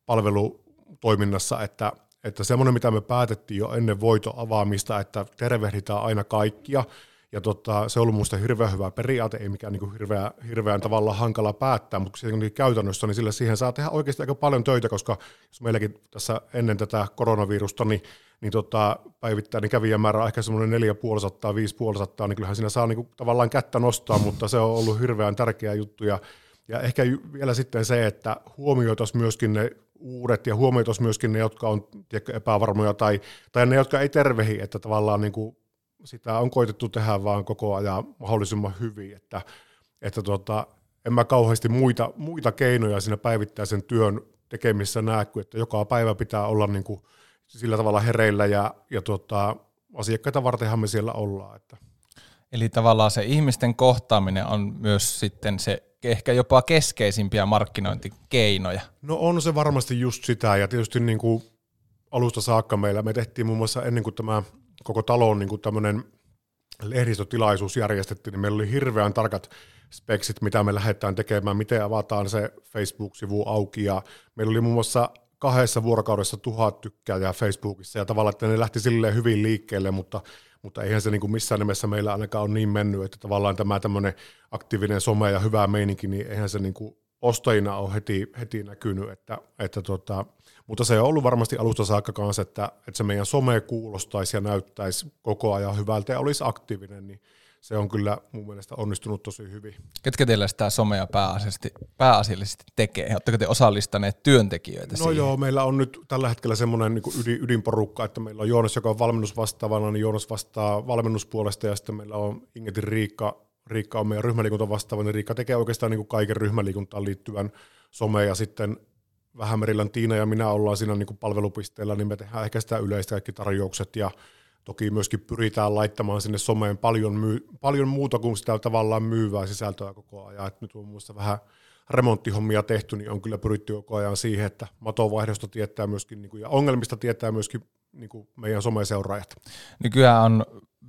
palvelutoiminnassa, 0.06 1.62
että, 1.62 1.92
että 2.24 2.44
semmoinen, 2.44 2.74
mitä 2.74 2.90
me 2.90 3.00
päätettiin 3.00 3.58
jo 3.58 3.72
ennen 3.72 4.00
voiton 4.00 4.32
avaamista, 4.36 5.00
että 5.00 5.26
tervehditään 5.36 6.02
aina 6.02 6.24
kaikkia, 6.24 6.84
ja 7.32 7.40
tota, 7.40 7.88
se 7.88 8.00
on 8.00 8.02
ollut 8.02 8.14
minusta 8.14 8.37
hirveän 8.37 8.73
hyvä 8.73 8.90
periaate, 8.90 9.37
ei 9.37 9.49
mikään 9.49 9.73
niin 9.73 9.93
hirveän, 9.93 10.31
hirveän 10.49 10.81
tavalla 10.81 11.14
hankala 11.14 11.52
päättää, 11.52 12.00
mutta 12.00 12.19
se 12.19 12.50
käytännössä, 12.50 13.06
niin 13.06 13.14
sillä 13.14 13.32
siihen 13.32 13.56
saa 13.56 13.73
tehdä 13.73 13.90
oikeasti 13.90 14.23
aika 14.23 14.34
paljon 14.34 14.64
töitä, 14.64 14.88
koska 14.88 15.19
jos 15.49 15.61
meilläkin 15.61 15.94
tässä 16.11 16.40
ennen 16.55 16.76
tätä 16.76 17.06
koronavirusta, 17.17 17.84
niin, 17.84 18.02
niin 18.40 18.52
tota, 18.52 18.96
päivittäin 19.20 19.62
niin 19.62 19.70
kävijämäärä 19.70 20.20
on 20.20 20.26
ehkä 20.26 20.43
semmoinen 20.43 20.70
4500, 20.70 21.55
5500, 21.55 22.29
niin 22.29 22.37
kyllähän 22.37 22.56
siinä 22.56 22.69
saa 22.69 22.87
niin 22.87 22.96
kuin, 22.96 23.08
tavallaan 23.17 23.50
kättä 23.50 23.79
nostaa, 23.79 24.19
mutta 24.19 24.49
se 24.49 24.58
on 24.58 24.70
ollut 24.70 25.00
hirveän 25.00 25.37
tärkeä 25.37 25.75
juttu, 25.75 26.05
ja, 26.05 26.19
ja 26.69 26.81
ehkä 26.81 27.02
vielä 27.32 27.55
sitten 27.55 27.84
se, 27.84 28.06
että 28.06 28.37
huomioitaisiin 28.56 29.23
myöskin 29.23 29.52
ne 29.52 29.70
uudet 29.99 30.46
ja 30.46 30.56
huomioitaisiin 30.56 31.05
myöskin 31.05 31.32
ne, 31.32 31.38
jotka 31.38 31.69
on 31.69 31.88
tiedätkö, 32.08 32.37
epävarmoja 32.37 32.94
tai, 32.94 33.20
tai 33.52 33.67
ne, 33.67 33.76
jotka 33.76 34.00
ei 34.00 34.08
tervehi, 34.08 34.61
että 34.61 34.79
tavallaan 34.79 35.20
niin 35.20 35.32
kuin 35.32 35.56
sitä 36.04 36.38
on 36.38 36.50
koitettu 36.50 36.88
tehdä 36.88 37.25
vaan 37.25 37.44
koko 37.44 37.75
ajan 37.75 38.04
mahdollisimman 38.19 38.75
hyvin, 38.81 39.16
että, 39.16 39.40
että 40.02 40.22
tota, 40.22 40.66
en 41.04 41.12
mä 41.12 41.25
kauheasti 41.25 41.69
muita, 41.69 42.12
muita 42.16 42.52
keinoja 42.52 43.00
siinä 43.00 43.16
päivittäisen 43.16 43.82
työn 43.82 44.20
tekemissä 44.49 45.02
näe, 45.02 45.25
kuin 45.25 45.40
että 45.40 45.58
joka 45.58 45.84
päivä 45.84 46.14
pitää 46.14 46.46
olla 46.46 46.66
niin 46.66 46.84
kuin 46.84 47.00
sillä 47.46 47.76
tavalla 47.76 48.00
hereillä 48.00 48.46
ja, 48.46 48.75
ja 48.90 49.02
tota, 49.02 49.56
asiakkaita 49.94 50.43
vartenhan 50.43 50.78
me 50.78 50.87
siellä 50.87 51.12
ollaan. 51.12 51.56
Että. 51.56 51.76
Eli 52.52 52.69
tavallaan 52.69 53.10
se 53.10 53.25
ihmisten 53.25 53.75
kohtaaminen 53.75 54.46
on 54.46 54.75
myös 54.78 55.20
sitten 55.20 55.58
se 55.58 55.82
ehkä 56.05 56.32
jopa 56.32 56.62
keskeisimpiä 56.62 57.46
markkinointikeinoja. 57.46 58.81
No 59.02 59.16
on 59.16 59.43
se 59.43 59.55
varmasti 59.55 60.00
just 60.00 60.25
sitä 60.25 60.56
ja 60.56 60.69
tietysti 60.69 61.00
niin 61.00 61.19
kuin 61.19 61.43
alusta 62.10 62.40
saakka 62.40 62.76
meillä, 62.76 63.02
me 63.02 63.12
tehtiin 63.12 63.46
muun 63.46 63.58
muassa 63.58 63.82
ennen 63.82 64.05
kuin 64.05 64.14
tämä 64.14 64.43
koko 64.84 65.02
talon 65.02 65.38
niin 65.38 65.61
tämmöinen 65.61 66.05
lehdistötilaisuus 66.82 67.76
järjestettiin, 67.76 68.32
niin 68.32 68.40
meillä 68.40 68.56
oli 68.56 68.70
hirveän 68.70 69.14
tarkat 69.14 69.50
speksit, 69.93 70.43
mitä 70.43 70.64
me 70.64 70.75
lähdetään 70.75 71.14
tekemään, 71.14 71.56
miten 71.56 71.84
avataan 71.84 72.29
se 72.29 72.52
Facebook-sivu 72.64 73.49
auki, 73.49 73.84
ja 73.84 74.02
meillä 74.34 74.50
oli 74.50 74.61
muun 74.61 74.75
muassa 74.75 75.11
kahdessa 75.38 75.82
vuorokaudessa 75.82 76.37
tuhat 76.37 76.81
tykkääjää 76.81 77.32
Facebookissa, 77.32 77.99
ja 77.99 78.05
tavallaan, 78.05 78.32
että 78.32 78.46
ne 78.46 78.58
lähti 78.58 78.81
silleen 78.81 79.14
hyvin 79.14 79.43
liikkeelle, 79.43 79.90
mutta, 79.90 80.20
mutta 80.62 80.82
eihän 80.82 81.00
se 81.00 81.11
niin 81.11 81.20
kuin 81.20 81.31
missään 81.31 81.58
nimessä 81.58 81.87
meillä 81.87 82.12
ainakaan 82.12 82.44
ole 82.44 82.55
niin 82.55 82.69
mennyt, 82.69 83.05
että 83.05 83.19
tavallaan 83.20 83.56
tämä 83.56 83.81
tämmöinen 83.81 84.14
aktiivinen 84.50 85.00
some 85.00 85.31
ja 85.31 85.38
hyvä 85.38 85.67
meininki, 85.67 86.06
niin 86.06 86.26
eihän 86.26 86.49
se 86.49 86.58
niin 86.58 86.74
kuin 86.74 86.96
ostajina 87.22 87.77
ole 87.77 87.94
heti, 87.94 88.27
heti 88.41 88.62
näkynyt, 88.62 89.10
että, 89.10 89.39
että 89.58 89.82
tota, 89.82 90.24
mutta 90.66 90.84
se 90.84 91.00
on 91.00 91.06
ollut 91.06 91.24
varmasti 91.24 91.56
alusta 91.56 91.84
saakka 91.84 92.12
kanssa, 92.12 92.42
että, 92.42 92.72
että 92.88 92.96
se 92.98 93.04
meidän 93.04 93.26
some 93.26 93.60
kuulostaisi 93.60 94.36
ja 94.36 94.40
näyttäisi 94.40 95.12
koko 95.22 95.54
ajan 95.54 95.76
hyvältä 95.76 96.12
ja 96.12 96.20
olisi 96.20 96.44
aktiivinen, 96.46 97.06
niin 97.06 97.20
se 97.60 97.76
on 97.76 97.88
kyllä 97.88 98.19
mun 98.32 98.46
mielestä 98.46 98.74
onnistunut 98.78 99.22
tosi 99.22 99.50
hyvin. 99.50 99.74
Ketkä 100.02 100.26
teillä 100.26 100.48
sitä 100.48 100.70
somea 100.70 101.06
pääasiallisesti, 101.06 101.72
pääasiallisesti 101.96 102.64
tekee? 102.76 103.08
Oletteko 103.10 103.38
te 103.38 103.48
osallistaneet 103.48 104.22
työntekijöitä 104.22 104.92
No 104.92 104.96
siihen? 104.96 105.16
joo, 105.16 105.36
meillä 105.36 105.64
on 105.64 105.76
nyt 105.76 105.98
tällä 106.08 106.28
hetkellä 106.28 106.56
semmoinen 106.56 106.94
niin 106.94 107.20
ydin, 107.20 107.44
ydinporukka, 107.44 108.04
että 108.04 108.20
meillä 108.20 108.42
on 108.42 108.48
Joonas, 108.48 108.76
joka 108.76 108.90
on 108.90 108.98
valmennusvastaavana, 108.98 109.90
niin 109.90 110.00
Joonas 110.00 110.31
vastaa 110.31 110.86
valmennuspuolesta 110.86 111.66
ja 111.66 111.76
sitten 111.76 111.94
meillä 111.94 112.16
on 112.16 112.48
Ingetin 112.54 112.84
Riikka, 112.84 113.40
Riikka 113.66 114.00
on 114.00 114.06
meidän 114.06 114.24
ryhmäliikunta 114.24 114.69
vastaava, 114.69 115.02
niin 115.02 115.14
Riikka 115.14 115.34
tekee 115.34 115.56
oikeastaan 115.56 115.90
niin 115.90 115.98
kuin 115.98 116.08
kaiken 116.08 116.36
ryhmäliikuntaan 116.36 117.04
liittyvän 117.04 117.52
some 117.90 118.24
ja 118.24 118.34
sitten 118.34 118.76
Vähämerilän 119.39 119.91
Tiina 119.91 120.17
ja 120.17 120.27
minä 120.27 120.48
ollaan 120.48 120.77
siinä 120.77 120.94
niin 120.94 121.06
kuin 121.06 121.19
palvelupisteellä, 121.19 121.94
niin 121.94 122.08
me 122.08 122.17
tehdään 122.17 122.44
ehkä 122.44 122.60
sitä 122.60 122.79
yleistä 122.79 123.15
kaikki 123.15 123.32
tarjoukset 123.32 123.96
ja 123.96 124.10
toki 124.65 124.91
myöskin 124.91 125.20
pyritään 125.20 125.74
laittamaan 125.74 126.20
sinne 126.20 126.39
someen 126.39 126.79
paljon, 126.79 127.12
myy- 127.12 127.46
paljon 127.60 127.89
muuta 127.89 128.19
kuin 128.19 128.36
sitä 128.36 128.58
tavallaan 128.58 129.03
myyvää 129.03 129.46
sisältöä 129.46 129.94
koko 129.94 130.27
ajan. 130.27 130.46
Et 130.46 130.60
nyt 130.60 130.70
on 130.74 130.89
muista 130.89 131.15
vähän 131.15 131.39
remonttihommia 131.91 132.62
tehty, 132.62 132.96
niin 132.96 133.10
on 133.10 133.20
kyllä 133.20 133.39
pyritty 133.39 133.72
koko 133.72 133.96
ajan 133.96 134.17
siihen, 134.17 134.46
että 134.46 134.67
matovaihdosta 134.81 135.48
tietää 135.48 135.86
myöskin, 135.86 136.22
niin 136.22 136.31
kuin, 136.31 136.41
ja 136.41 136.48
ongelmista 136.48 136.96
tietää 136.96 137.32
myöskin 137.32 137.65
niin 137.93 138.08
kuin 138.08 138.29
meidän 138.36 138.62
someseuraajat. 138.62 139.36
Nykyään 139.82 140.22
on 140.22 140.44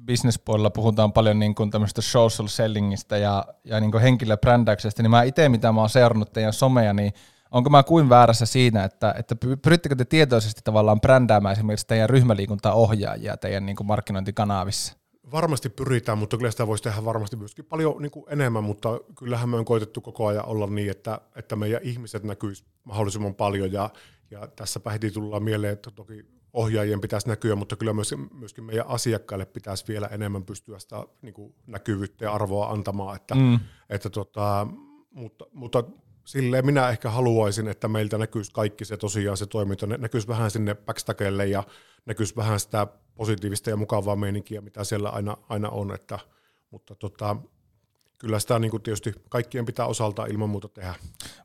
businesspuolella 0.05 0.69
puhutaan 0.69 1.13
paljon 1.13 1.39
niin 1.39 1.55
kuin 1.55 1.71
tämmöistä 1.71 2.01
social 2.01 2.47
sellingistä 2.47 3.17
ja, 3.17 3.45
ja 3.63 3.79
niin 3.79 3.91
kuin 3.91 4.01
henkilöbrändäyksestä, 4.01 5.03
niin 5.03 5.11
mä 5.11 5.23
itse, 5.23 5.49
mitä 5.49 5.71
mä 5.71 5.79
oon 5.79 5.89
seurannut 5.89 6.33
teidän 6.33 6.53
somea, 6.53 6.93
niin 6.93 7.13
onko 7.53 7.69
mä 7.69 7.83
kuin 7.83 8.09
väärässä 8.09 8.45
siinä, 8.45 8.83
että, 8.83 9.15
että 9.19 9.35
pyrittekö 9.61 9.95
te 9.95 10.05
tietoisesti 10.05 10.61
tavallaan 10.63 11.01
brändäämään 11.01 11.53
esimerkiksi 11.53 11.87
teidän 11.87 12.09
ryhmäliikuntaohjaajia 12.09 13.37
teidän 13.37 13.65
niin 13.65 13.75
kuin 13.75 13.87
markkinointikanavissa? 13.87 14.93
Varmasti 15.31 15.69
pyritään, 15.69 16.17
mutta 16.17 16.37
kyllä 16.37 16.51
sitä 16.51 16.67
voisi 16.67 16.83
tehdä 16.83 17.05
varmasti 17.05 17.35
myöskin 17.35 17.65
paljon 17.65 18.01
niin 18.01 18.11
kuin 18.11 18.25
enemmän, 18.29 18.63
mutta 18.63 18.99
kyllähän 19.17 19.49
me 19.49 19.57
on 19.57 19.65
koitettu 19.65 20.01
koko 20.01 20.27
ajan 20.27 20.45
olla 20.45 20.67
niin, 20.67 20.91
että, 20.91 21.21
että 21.35 21.55
meidän 21.55 21.81
ihmiset 21.83 22.23
näkyisi 22.23 22.65
mahdollisimman 22.83 23.35
paljon 23.35 23.71
ja, 23.71 23.89
ja 24.31 24.47
tässä 24.55 24.79
heti 24.91 25.11
tullaan 25.11 25.43
mieleen, 25.43 25.73
että 25.73 25.91
toki 25.91 26.25
ohjaajien 26.53 27.01
pitäisi 27.01 27.27
näkyä, 27.27 27.55
mutta 27.55 27.75
kyllä 27.75 27.93
myöskin, 27.93 28.29
myöskin 28.33 28.63
meidän 28.63 28.87
asiakkaille 28.87 29.45
pitäisi 29.45 29.87
vielä 29.87 30.07
enemmän 30.07 30.43
pystyä 30.43 30.79
sitä 30.79 31.03
niin 31.21 31.33
kuin 31.33 31.55
näkyvyyttä 31.67 32.25
ja 32.25 32.33
arvoa 32.33 32.67
antamaan. 32.69 33.15
Että, 33.15 33.35
mm. 33.35 33.59
että 33.89 34.09
tota, 34.09 34.67
mutta, 35.11 35.45
mutta 35.53 35.83
silleen 36.25 36.65
minä 36.65 36.89
ehkä 36.89 37.09
haluaisin, 37.09 37.67
että 37.67 37.87
meiltä 37.87 38.17
näkyisi 38.17 38.51
kaikki 38.51 38.85
se 38.85 38.97
tosiaan 38.97 39.37
se 39.37 39.45
toiminta, 39.45 39.87
näkyisi 39.87 40.27
vähän 40.27 40.51
sinne 40.51 40.75
backstakelle 40.75 41.45
ja 41.45 41.63
näkyisi 42.05 42.35
vähän 42.35 42.59
sitä 42.59 42.87
positiivista 43.15 43.69
ja 43.69 43.77
mukavaa 43.77 44.15
meininkiä, 44.15 44.61
mitä 44.61 44.83
siellä 44.83 45.09
aina, 45.09 45.37
aina 45.49 45.69
on, 45.69 45.93
että, 45.95 46.19
mutta 46.71 46.95
tota, 46.95 47.35
kyllä 48.17 48.39
sitä 48.39 48.59
niin 48.59 48.71
kuin 48.71 48.83
tietysti 48.83 49.13
kaikkien 49.29 49.65
pitää 49.65 49.85
osalta 49.85 50.25
ilman 50.25 50.49
muuta 50.49 50.67
tehdä. 50.67 50.95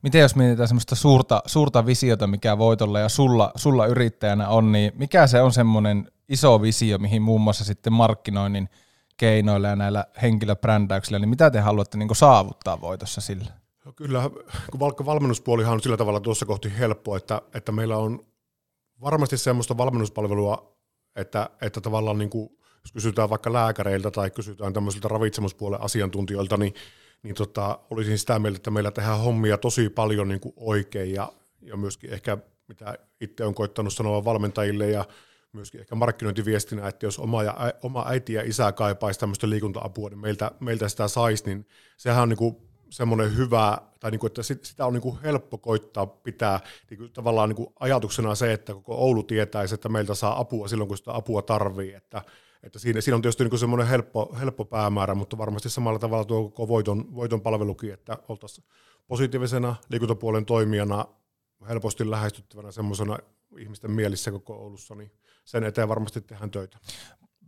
Miten 0.02 0.20
jos 0.20 0.36
mietitään 0.36 0.68
semmoista 0.68 0.94
suurta, 0.94 1.42
suurta 1.46 1.86
visiota, 1.86 2.26
mikä 2.26 2.58
Voitolla 2.58 3.00
ja 3.00 3.08
sulla, 3.08 3.52
sulla 3.54 3.86
yrittäjänä 3.86 4.48
on, 4.48 4.72
niin 4.72 4.92
mikä 4.94 5.26
se 5.26 5.40
on 5.40 5.52
semmoinen 5.52 6.12
iso 6.28 6.62
visio, 6.62 6.98
mihin 6.98 7.22
muun 7.22 7.40
muassa 7.40 7.64
sitten 7.64 7.92
markkinoinnin 7.92 8.68
keinoilla 9.16 9.68
ja 9.68 9.76
näillä 9.76 10.04
henkilöbrändäyksillä, 10.22 11.18
niin 11.18 11.28
mitä 11.28 11.50
te 11.50 11.60
haluatte 11.60 11.98
niin 11.98 12.16
saavuttaa 12.16 12.80
Voitossa 12.80 13.20
sillä? 13.20 13.52
No 13.88 13.92
kyllä, 13.96 14.30
kun 14.70 15.06
valmennuspuolihan 15.06 15.74
on 15.74 15.80
sillä 15.80 15.96
tavalla 15.96 16.20
tuossa 16.20 16.46
kohti 16.46 16.78
helppo, 16.78 17.16
että, 17.16 17.42
että 17.54 17.72
meillä 17.72 17.96
on 17.96 18.26
varmasti 19.00 19.38
semmoista 19.38 19.76
valmennuspalvelua, 19.76 20.78
että, 21.16 21.50
että 21.62 21.80
tavallaan 21.80 22.18
niin 22.18 22.30
kuin 22.30 22.48
jos 22.84 22.92
kysytään 22.92 23.30
vaikka 23.30 23.52
lääkäreiltä 23.52 24.10
tai 24.10 24.30
kysytään 24.30 24.72
tämmöisiltä 24.72 25.08
ravitsemuspuolen 25.08 25.80
asiantuntijoilta, 25.80 26.56
niin, 26.56 26.74
niin 27.22 27.34
tota, 27.34 27.78
olisin 27.90 28.18
sitä 28.18 28.38
mieltä, 28.38 28.56
että 28.56 28.70
meillä 28.70 28.90
tehdään 28.90 29.20
hommia 29.20 29.58
tosi 29.58 29.88
paljon 29.88 30.28
niin 30.28 30.40
kuin 30.40 30.54
oikein 30.56 31.14
ja, 31.14 31.32
ja 31.62 31.76
myöskin 31.76 32.12
ehkä 32.12 32.38
mitä 32.68 32.98
itse 33.20 33.44
on 33.44 33.54
koittanut 33.54 33.92
sanoa 33.92 34.24
valmentajille 34.24 34.90
ja 34.90 35.04
myöskin 35.52 35.80
ehkä 35.80 35.94
markkinointiviestinä, 35.94 36.88
että 36.88 37.06
jos 37.06 37.18
oma, 37.18 37.42
ja, 37.42 37.56
oma 37.82 38.04
äiti 38.08 38.32
ja 38.32 38.42
isä 38.42 38.72
kaipaisi 38.72 39.20
tämmöistä 39.20 39.50
liikunta-apua, 39.50 40.08
niin 40.08 40.20
meiltä, 40.20 40.50
meiltä 40.60 40.88
sitä 40.88 41.08
saisi, 41.08 41.44
niin 41.46 41.66
sehän 41.96 42.22
on 42.22 42.28
niin 42.28 42.36
kuin 42.36 42.67
semmoinen 42.90 43.36
hyvä, 43.36 43.78
tai 44.00 44.10
niin 44.10 44.18
kuin, 44.18 44.28
että 44.28 44.42
sitä 44.42 44.86
on 44.86 44.92
niin 44.92 45.02
kuin 45.02 45.18
helppo 45.22 45.58
koittaa 45.58 46.06
pitää 46.06 46.60
niin 46.90 46.98
kuin 46.98 47.12
tavallaan 47.12 47.48
niin 47.48 47.56
kuin 47.56 47.68
ajatuksena 47.80 48.34
se, 48.34 48.52
että 48.52 48.74
koko 48.74 48.94
Oulu 48.94 49.22
tietäisi, 49.22 49.74
että 49.74 49.88
meiltä 49.88 50.14
saa 50.14 50.40
apua 50.40 50.68
silloin, 50.68 50.88
kun 50.88 50.96
sitä 50.96 51.14
apua 51.14 51.42
tarvii, 51.42 51.94
että 51.94 52.22
että 52.62 52.78
siinä, 52.78 53.00
siinä 53.00 53.16
on 53.16 53.22
tietysti 53.22 53.44
niin 53.44 53.58
semmoinen 53.58 53.86
helppo, 53.86 54.36
helppo 54.40 54.64
päämäärä, 54.64 55.14
mutta 55.14 55.38
varmasti 55.38 55.70
samalla 55.70 55.98
tavalla 55.98 56.24
tuo 56.24 56.42
koko 56.42 56.68
voiton, 56.68 57.14
voiton 57.14 57.40
palvelukin, 57.40 57.92
että 57.92 58.18
oltaisiin 58.28 58.64
positiivisena 59.06 59.76
liikuntapuolen 59.90 60.44
toimijana, 60.44 61.04
helposti 61.68 62.10
lähestyttävänä 62.10 62.70
semmoisena 62.70 63.18
ihmisten 63.58 63.90
mielissä 63.90 64.30
koko 64.30 64.54
Oulussa, 64.54 64.94
niin 64.94 65.12
sen 65.44 65.64
eteen 65.64 65.88
varmasti 65.88 66.20
tehdään 66.20 66.50
töitä. 66.50 66.78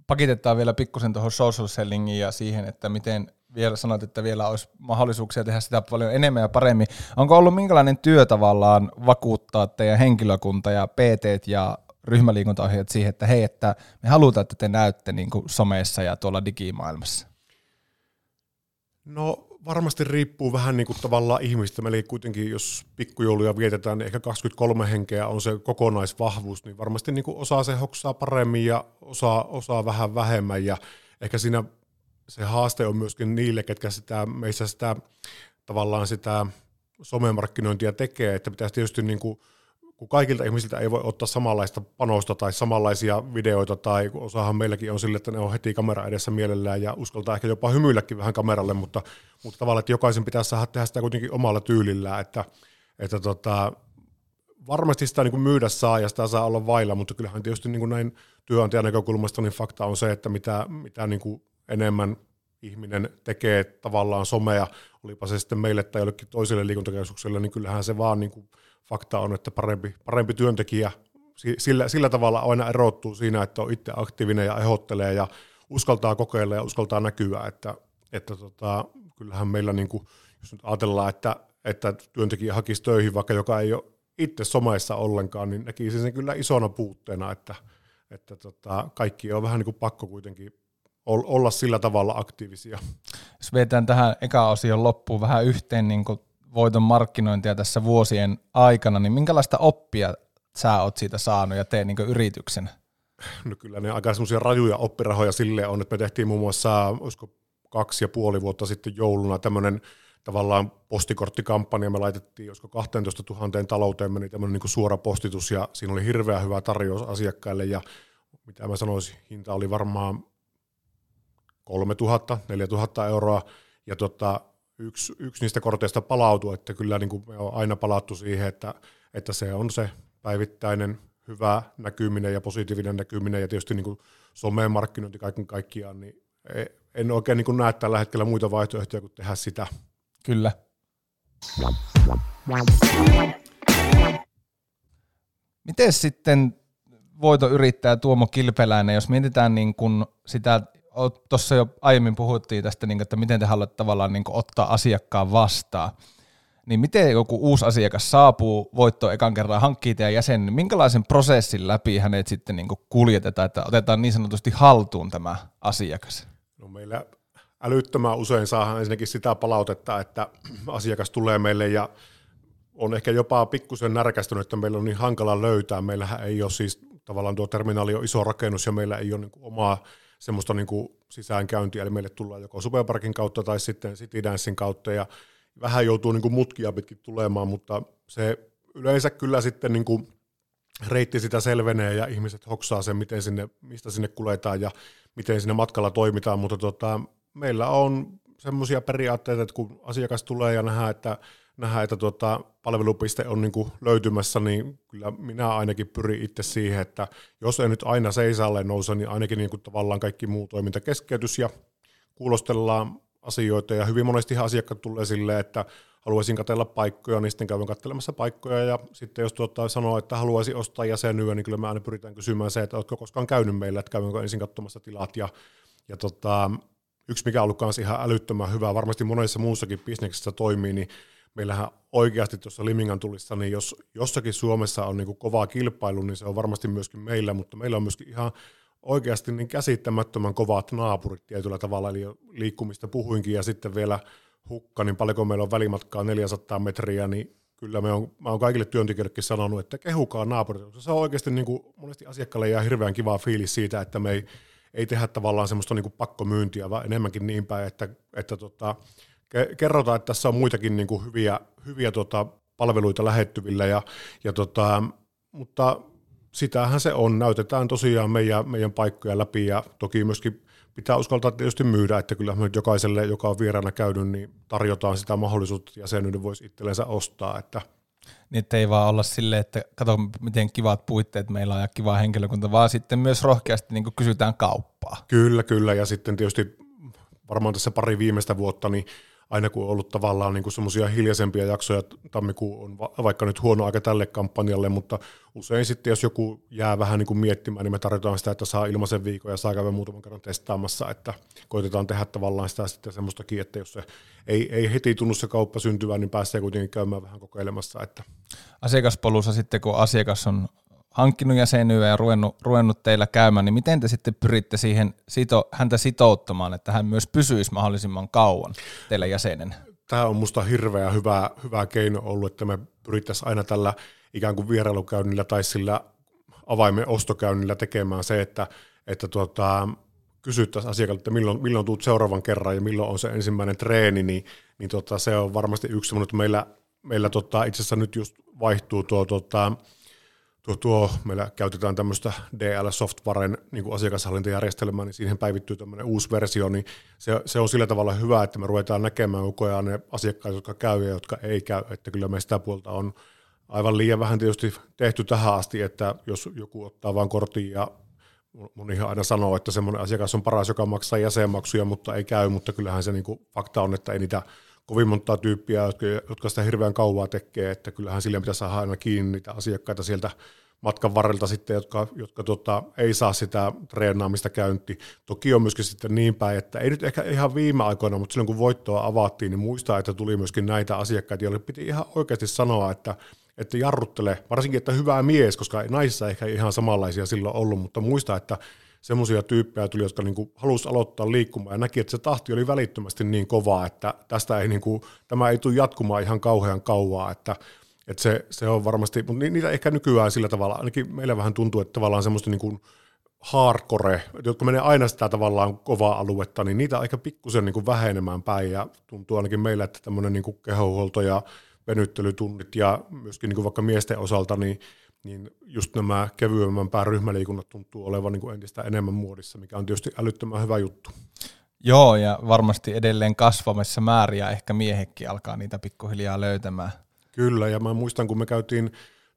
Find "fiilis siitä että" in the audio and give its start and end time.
253.18-253.98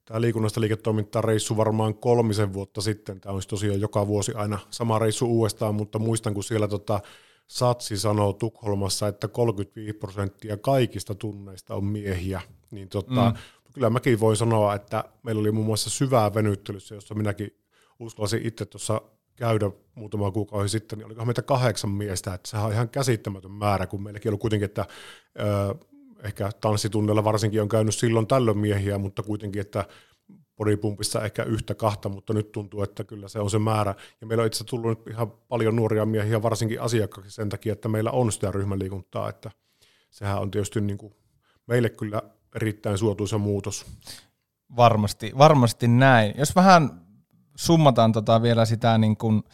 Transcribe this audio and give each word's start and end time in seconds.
tämä 0.04 0.20
liikunnasta 0.20 0.60
liiketoimintaa 0.60 1.22
reissu 1.22 1.56
varmaan 1.56 1.94
kolmisen 1.94 2.52
vuotta 2.52 2.80
sitten. 2.80 3.20
Tämä 3.20 3.32
olisi 3.32 3.48
tosiaan 3.48 3.80
joka 3.80 4.06
vuosi 4.06 4.32
aina 4.32 4.58
sama 4.70 4.98
reissu 4.98 5.26
uudestaan, 5.26 5.74
mutta 5.74 5.98
muistan, 5.98 6.34
kun 6.34 6.44
siellä 6.44 6.68
tota, 6.68 7.00
Satsi 7.46 7.96
sanoo 7.96 8.32
Tukholmassa, 8.32 9.08
että 9.08 9.28
35 9.28 9.92
prosenttia 9.92 10.56
kaikista 10.56 11.14
tunneista 11.14 11.74
on 11.74 11.84
miehiä, 11.84 12.40
niin 12.70 12.88
tota, 12.88 13.30
mm 13.30 13.36
kyllä 13.74 13.90
mäkin 13.90 14.20
voin 14.20 14.36
sanoa, 14.36 14.74
että 14.74 15.04
meillä 15.22 15.40
oli 15.40 15.52
muun 15.52 15.66
muassa 15.66 15.90
syvää 15.90 16.34
venyttelyssä, 16.34 16.94
jossa 16.94 17.14
minäkin 17.14 17.56
uskalsin 17.98 18.46
itse 18.46 18.66
tuossa 18.66 19.00
käydä 19.36 19.70
muutama 19.94 20.30
kuukausi 20.30 20.68
sitten, 20.68 20.98
niin 20.98 21.06
olikohan 21.06 21.28
meitä 21.28 21.42
kahdeksan 21.42 21.90
miestä, 21.90 22.34
että 22.34 22.50
sehän 22.50 22.66
on 22.66 22.72
ihan 22.72 22.88
käsittämätön 22.88 23.50
määrä, 23.50 23.86
kun 23.86 24.02
meilläkin 24.02 24.32
oli 24.32 24.38
kuitenkin, 24.38 24.64
että 24.64 24.86
ö, 25.40 25.74
ehkä 26.22 26.50
tanssitunnella 26.60 27.24
varsinkin 27.24 27.62
on 27.62 27.68
käynyt 27.68 27.94
silloin 27.94 28.26
tällöin 28.26 28.58
miehiä, 28.58 28.98
mutta 28.98 29.22
kuitenkin, 29.22 29.60
että 29.60 29.84
bodypumpissa 30.56 31.24
ehkä 31.24 31.42
yhtä 31.42 31.74
kahta, 31.74 32.08
mutta 32.08 32.34
nyt 32.34 32.52
tuntuu, 32.52 32.82
että 32.82 33.04
kyllä 33.04 33.28
se 33.28 33.40
on 33.40 33.50
se 33.50 33.58
määrä. 33.58 33.94
Ja 34.20 34.26
meillä 34.26 34.42
on 34.42 34.46
itse 34.46 34.64
tullut 34.64 34.98
nyt 34.98 35.14
ihan 35.14 35.30
paljon 35.30 35.76
nuoria 35.76 36.06
miehiä, 36.06 36.42
varsinkin 36.42 36.80
asiakkaiksi 36.80 37.30
sen 37.30 37.48
takia, 37.48 37.72
että 37.72 37.88
meillä 37.88 38.10
on 38.10 38.32
sitä 38.32 38.50
ryhmäliikuntaa, 38.50 39.28
että 39.28 39.50
sehän 40.10 40.38
on 40.38 40.50
tietysti 40.50 40.80
niin 40.80 40.98
kuin 40.98 41.14
meille 41.66 41.90
kyllä 41.90 42.22
erittäin 42.54 42.98
suotuisa 42.98 43.38
muutos. 43.38 43.86
Varmasti, 44.76 45.32
varmasti 45.38 45.88
näin. 45.88 46.34
Jos 46.38 46.56
vähän 46.56 47.00
summataan 47.56 48.12
tota 48.12 48.42
vielä 48.42 48.64
sitä, 48.64 48.98
niin 48.98 49.16
kun, 49.16 49.44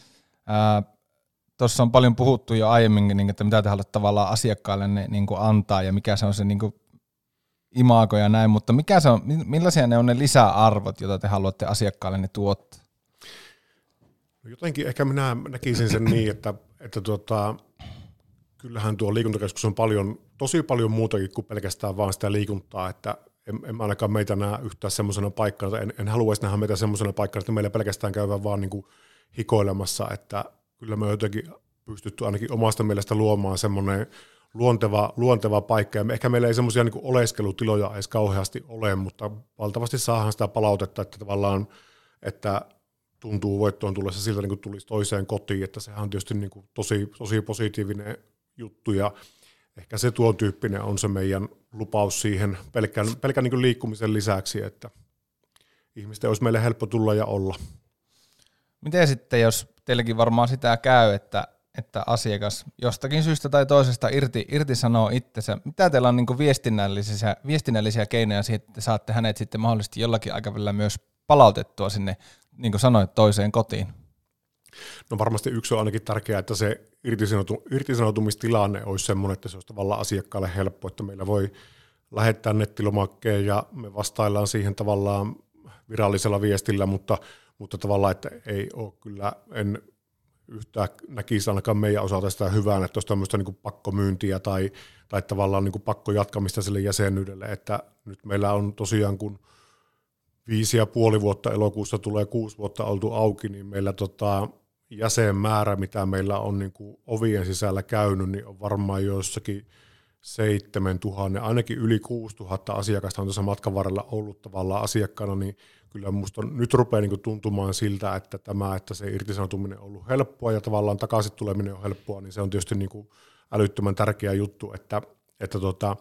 tuossa 1.57 1.83
on 1.83 1.91
paljon 1.91 2.15
puhuttu 2.15 2.53
jo 2.53 2.69
aiemmin, 2.69 3.07
niin, 3.07 3.29
että 3.29 3.43
mitä 3.43 3.61
te 3.61 3.69
haluatte 3.69 3.91
tavallaan 3.91 4.29
asiakkaille 4.29 4.87
ne, 4.87 5.07
niin 5.09 5.27
antaa 5.37 5.83
ja 5.83 5.93
mikä 5.93 6.15
se 6.15 6.25
on 6.25 6.33
se 6.33 6.43
niin 6.43 6.59
imago 7.75 8.17
ja 8.17 8.29
näin, 8.29 8.49
mutta 8.49 8.73
mikä 8.73 8.99
se 8.99 9.09
on, 9.09 9.21
millaisia 9.45 9.87
ne 9.87 9.97
on 9.97 10.05
ne 10.05 10.19
lisäarvot, 10.19 11.01
joita 11.01 11.19
te 11.19 11.27
haluatte 11.27 11.65
asiakkaalle 11.65 12.17
ne 12.17 12.27
tuottaa? 12.27 12.81
No 14.43 14.49
jotenkin 14.49 14.87
ehkä 14.87 15.05
minä 15.05 15.37
näkisin 15.49 15.89
sen 15.89 16.03
niin, 16.03 16.31
että, 16.31 16.53
että 16.79 17.01
tuota, 17.01 17.55
kyllähän 18.61 18.97
tuo 18.97 19.13
liikuntakeskus 19.13 19.65
on 19.65 19.75
paljon, 19.75 20.19
tosi 20.37 20.63
paljon 20.63 20.91
muutakin 20.91 21.33
kuin 21.33 21.45
pelkästään 21.45 21.97
vaan 21.97 22.13
sitä 22.13 22.31
liikuntaa, 22.31 22.89
että 22.89 23.17
en, 23.47 23.59
en 23.65 23.81
ainakaan 23.81 24.11
meitä 24.11 24.35
näe 24.35 24.59
yhtään 24.63 24.91
semmoisena 24.91 25.29
paikkana, 25.29 25.79
en, 25.79 25.93
en 25.99 26.07
haluaisi 26.07 26.41
nähdä 26.41 26.57
meitä 26.57 26.75
semmoisena 26.75 27.13
paikkana, 27.13 27.41
että 27.41 27.51
meillä 27.51 27.69
pelkästään 27.69 28.13
käyvän 28.13 28.43
vaan 28.43 28.61
niin 28.61 28.69
kuin 28.69 28.85
hikoilemassa, 29.37 30.07
että 30.13 30.45
kyllä 30.77 30.95
me 30.95 31.09
jotenkin 31.09 31.43
pystytty 31.85 32.25
ainakin 32.25 32.51
omasta 32.51 32.83
mielestä 32.83 33.15
luomaan 33.15 33.57
semmoinen 33.57 34.07
luonteva, 34.53 35.13
luonteva 35.17 35.61
paikka. 35.61 35.99
Ja 35.99 36.05
ehkä 36.13 36.29
meillä 36.29 36.47
ei 36.47 36.53
semmoisia 36.53 36.83
niin 36.83 36.93
oleskelutiloja 37.03 37.91
edes 37.93 38.07
kauheasti 38.07 38.63
ole, 38.67 38.95
mutta 38.95 39.31
valtavasti 39.57 39.97
saadaan 39.97 40.31
sitä 40.31 40.47
palautetta, 40.47 41.01
että 41.01 41.17
tavallaan, 41.17 41.67
että 42.21 42.61
tuntuu 43.19 43.59
voittoon 43.59 43.93
tullessa 43.93 44.21
siltä, 44.21 44.41
niin 44.41 44.49
kuin 44.49 44.59
tulisi 44.59 44.87
toiseen 44.87 45.25
kotiin, 45.25 45.63
että 45.63 45.79
sehän 45.79 46.01
on 46.01 46.09
tietysti 46.09 46.33
niin 46.33 46.49
kuin 46.49 46.65
tosi, 46.73 47.11
tosi 47.17 47.41
positiivinen 47.41 48.17
juttu, 48.61 48.91
ja 48.91 49.11
ehkä 49.77 49.97
se 49.97 50.11
tuon 50.11 50.37
tyyppinen 50.37 50.81
on 50.81 50.97
se 50.97 51.07
meidän 51.07 51.49
lupaus 51.73 52.21
siihen 52.21 52.57
pelkän, 52.71 53.07
pelkän 53.21 53.43
niin 53.43 53.61
liikkumisen 53.61 54.13
lisäksi, 54.13 54.63
että 54.63 54.89
ihmisten 55.95 56.29
olisi 56.29 56.43
meille 56.43 56.63
helppo 56.63 56.85
tulla 56.85 57.13
ja 57.13 57.25
olla. 57.25 57.55
Miten 58.81 59.07
sitten, 59.07 59.41
jos 59.41 59.73
teilläkin 59.85 60.17
varmaan 60.17 60.47
sitä 60.47 60.77
käy, 60.77 61.13
että, 61.13 61.47
että 61.77 62.03
asiakas 62.07 62.65
jostakin 62.81 63.23
syystä 63.23 63.49
tai 63.49 63.65
toisesta 63.65 64.09
irti, 64.11 64.45
irti 64.51 64.75
sanoo 64.75 65.09
itsensä, 65.13 65.57
mitä 65.65 65.89
teillä 65.89 66.09
on 66.09 66.15
niin 66.15 66.37
viestinnällisiä, 66.37 67.35
viestinnällisiä 67.47 68.05
keinoja 68.05 68.43
siihen, 68.43 68.61
että 68.67 68.81
saatte 68.81 69.13
hänet 69.13 69.37
sitten 69.37 69.61
mahdollisesti 69.61 70.01
jollakin 70.01 70.33
aikavälillä 70.33 70.73
myös 70.73 70.99
palautettua 71.27 71.89
sinne, 71.89 72.17
niin 72.57 72.71
kuin 72.71 72.79
sanoit, 72.79 73.15
toiseen 73.15 73.51
kotiin? 73.51 74.00
No 75.09 75.17
varmasti 75.17 75.49
yksi 75.49 75.73
on 75.73 75.79
ainakin 75.79 76.01
tärkeää, 76.01 76.39
että 76.39 76.55
se 76.55 76.81
irtisanoutu, 77.03 77.63
irtisanoutumistilanne 77.71 78.83
olisi 78.85 79.05
sellainen, 79.05 79.33
että 79.33 79.49
se 79.49 79.57
olisi 79.57 79.67
tavallaan 79.67 80.01
asiakkaalle 80.01 80.51
helppo, 80.55 80.87
että 80.87 81.03
meillä 81.03 81.25
voi 81.25 81.51
lähettää 82.11 82.53
nettilomakkeen 82.53 83.45
ja 83.45 83.63
me 83.71 83.93
vastaillaan 83.93 84.47
siihen 84.47 84.75
tavallaan 84.75 85.35
virallisella 85.89 86.41
viestillä, 86.41 86.85
mutta, 86.85 87.17
mutta 87.57 87.77
tavallaan, 87.77 88.11
että 88.11 88.29
ei 88.45 88.69
ole 88.73 88.93
kyllä, 89.01 89.33
en 89.53 89.81
yhtään 90.47 90.89
näkisi 91.07 91.49
ainakaan 91.49 91.77
meidän 91.77 92.03
osalta 92.03 92.29
sitä 92.29 92.49
hyvää, 92.49 92.85
että 92.85 92.97
olisi 92.97 93.07
tämmöistä 93.07 93.37
niin 93.37 93.55
pakkomyyntiä 93.61 94.39
tai, 94.39 94.71
tai 95.09 95.21
tavallaan 95.21 95.63
niin 95.63 95.81
pakkojatkamista 95.81 96.61
sille 96.61 96.79
jäsenyydelle, 96.79 97.45
että 97.45 97.79
nyt 98.05 98.25
meillä 98.25 98.53
on 98.53 98.73
tosiaan 98.73 99.17
kun 99.17 99.39
viisi 100.47 100.77
ja 100.77 100.85
puoli 100.85 101.21
vuotta 101.21 101.51
elokuussa 101.51 101.97
tulee 101.97 102.25
kuusi 102.25 102.57
vuotta 102.57 102.83
oltu 102.83 103.13
auki, 103.13 103.49
niin 103.49 103.65
meillä 103.65 103.93
tota, 103.93 104.47
jäsenmäärä, 104.91 105.75
mitä 105.75 106.05
meillä 106.05 106.39
on 106.39 106.59
niin 106.59 106.71
kuin 106.71 106.97
ovien 107.07 107.45
sisällä 107.45 107.83
käynyt, 107.83 108.29
niin 108.29 108.45
on 108.45 108.59
varmaan 108.59 109.05
jossakin 109.05 109.67
7000, 110.21 111.41
ainakin 111.41 111.77
yli 111.77 111.99
6000 111.99 112.73
asiakasta 112.73 113.21
on 113.21 113.25
tuossa 113.25 113.41
matkan 113.41 113.73
varrella 113.73 114.07
ollut 114.11 114.41
tavallaan 114.41 114.83
asiakkaana, 114.83 115.35
niin 115.35 115.57
kyllä 115.89 116.11
minusta 116.11 116.41
nyt 116.41 116.73
rupeaa 116.73 117.01
niin 117.01 117.19
tuntumaan 117.19 117.73
siltä, 117.73 118.15
että 118.15 118.37
tämä, 118.37 118.75
että 118.75 118.93
se 118.93 119.07
irtisanoutuminen 119.07 119.79
on 119.79 119.85
ollut 119.85 120.09
helppoa 120.09 120.51
ja 120.51 120.61
tavallaan 120.61 120.97
takaisin 120.97 121.31
tuleminen 121.31 121.73
on 121.73 121.81
helppoa, 121.81 122.21
niin 122.21 122.33
se 122.33 122.41
on 122.41 122.49
tietysti 122.49 122.75
niin 122.75 122.89
kuin 122.89 123.09
älyttömän 123.51 123.95
tärkeä 123.95 124.33
juttu, 124.33 124.73
että, 124.73 125.01
että 125.39 125.59
tota, 125.59 125.95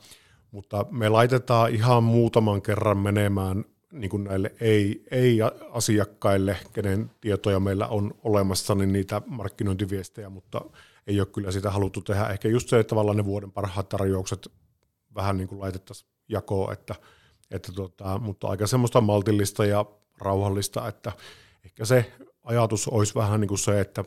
mutta 0.50 0.86
me 0.90 1.08
laitetaan 1.08 1.74
ihan 1.74 2.02
muutaman 2.02 2.62
kerran 2.62 2.98
menemään 2.98 3.64
niin 3.92 4.10
kuin 4.10 4.24
näille 4.24 4.54
ei, 4.60 5.04
ei-asiakkaille, 5.10 6.56
kenen 6.72 7.10
tietoja 7.20 7.60
meillä 7.60 7.86
on 7.86 8.14
olemassa, 8.22 8.74
niin 8.74 8.92
niitä 8.92 9.22
markkinointiviestejä, 9.26 10.30
mutta 10.30 10.60
ei 11.06 11.20
ole 11.20 11.26
kyllä 11.26 11.50
sitä 11.50 11.70
haluttu 11.70 12.00
tehdä. 12.00 12.26
Ehkä 12.26 12.48
just 12.48 12.68
se, 12.68 12.80
että 12.80 12.90
tavallaan 12.90 13.16
ne 13.16 13.24
vuoden 13.24 13.52
parhaat 13.52 13.88
tarjoukset 13.88 14.48
vähän 15.14 15.36
niin 15.36 15.48
kuin 15.48 15.60
laitettaisiin 15.60 16.10
jakoon, 16.28 16.72
että, 16.72 16.94
että 17.50 17.72
tota, 17.72 18.18
mutta 18.18 18.48
aika 18.48 18.66
semmoista 18.66 19.00
maltillista 19.00 19.64
ja 19.64 19.84
rauhallista, 20.18 20.88
että 20.88 21.12
ehkä 21.64 21.84
se 21.84 22.12
ajatus 22.44 22.88
olisi 22.88 23.14
vähän 23.14 23.40
niin 23.40 23.48
kuin 23.48 23.58
se, 23.58 23.80
että 23.80 24.04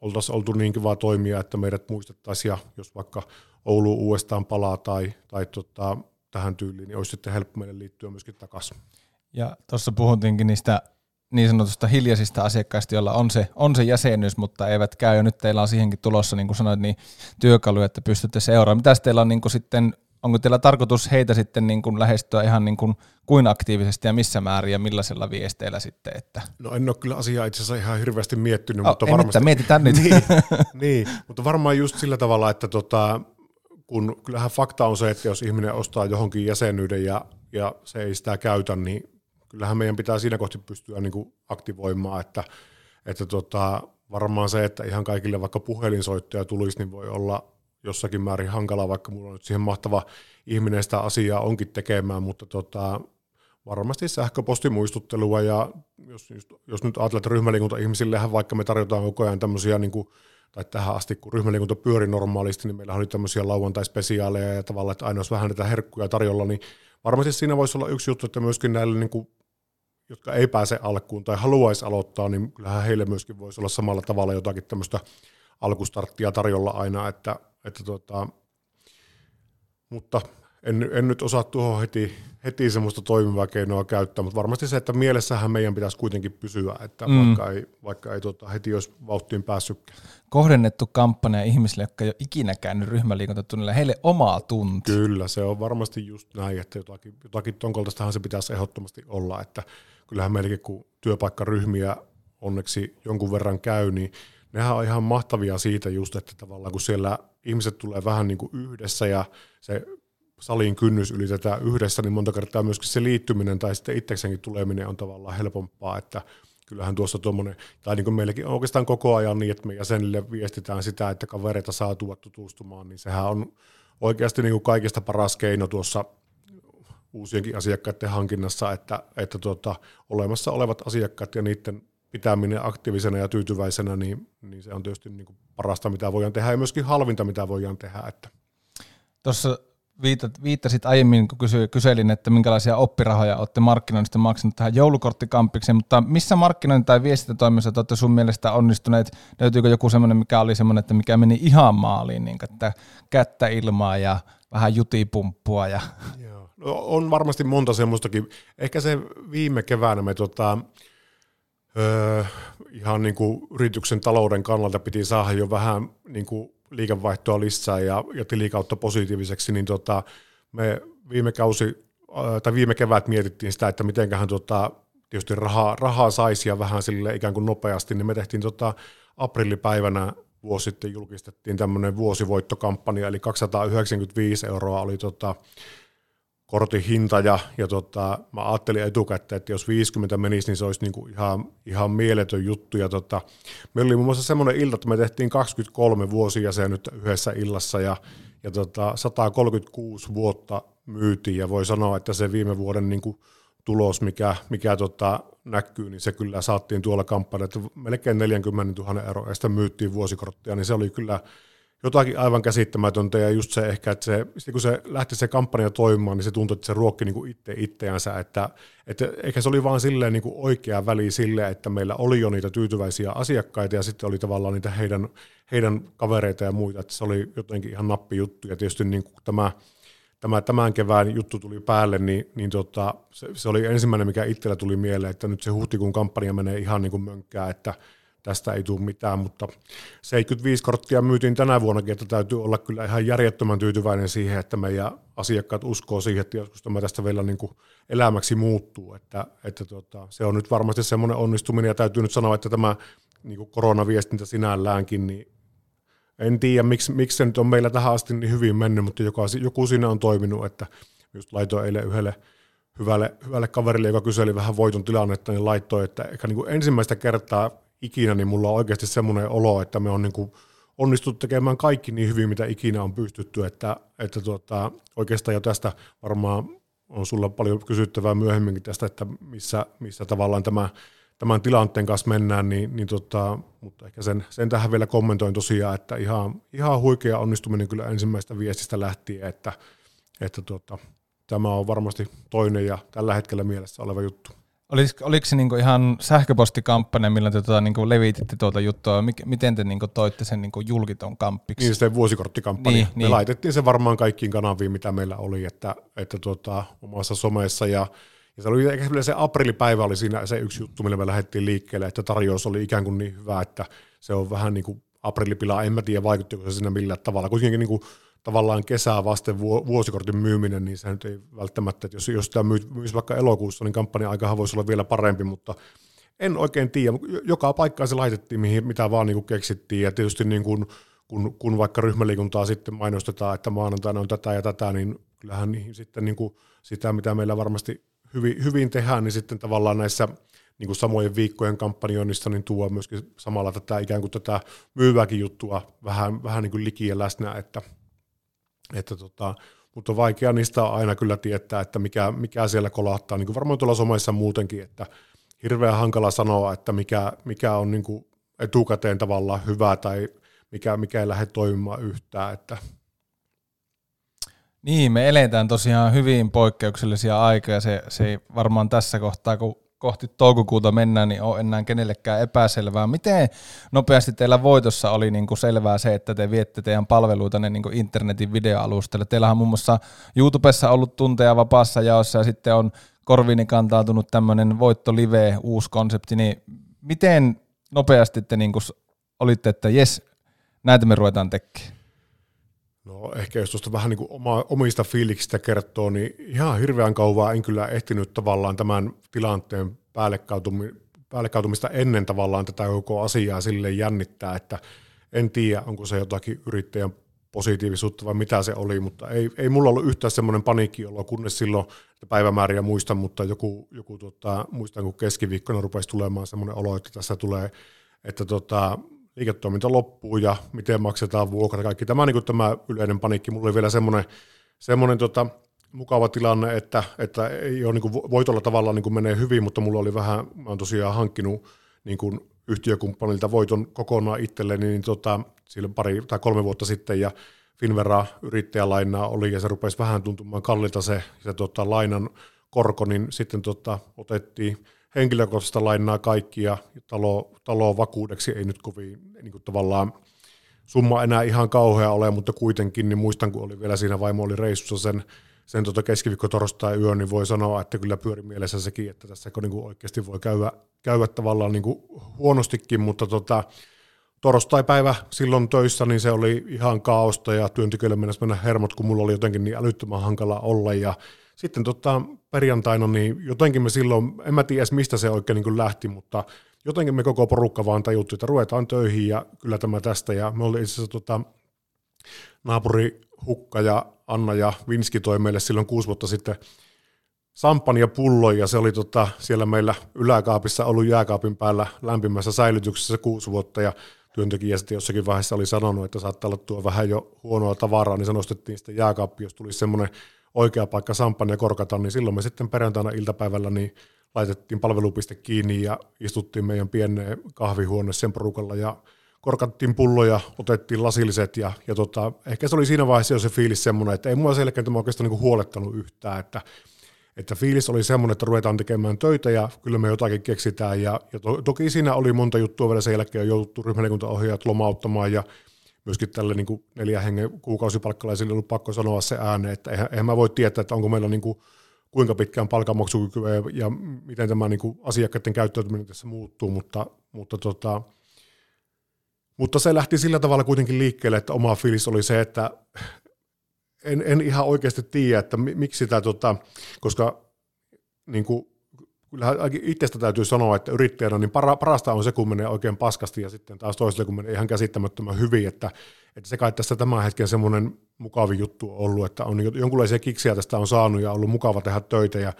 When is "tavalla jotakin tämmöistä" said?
74.02-75.00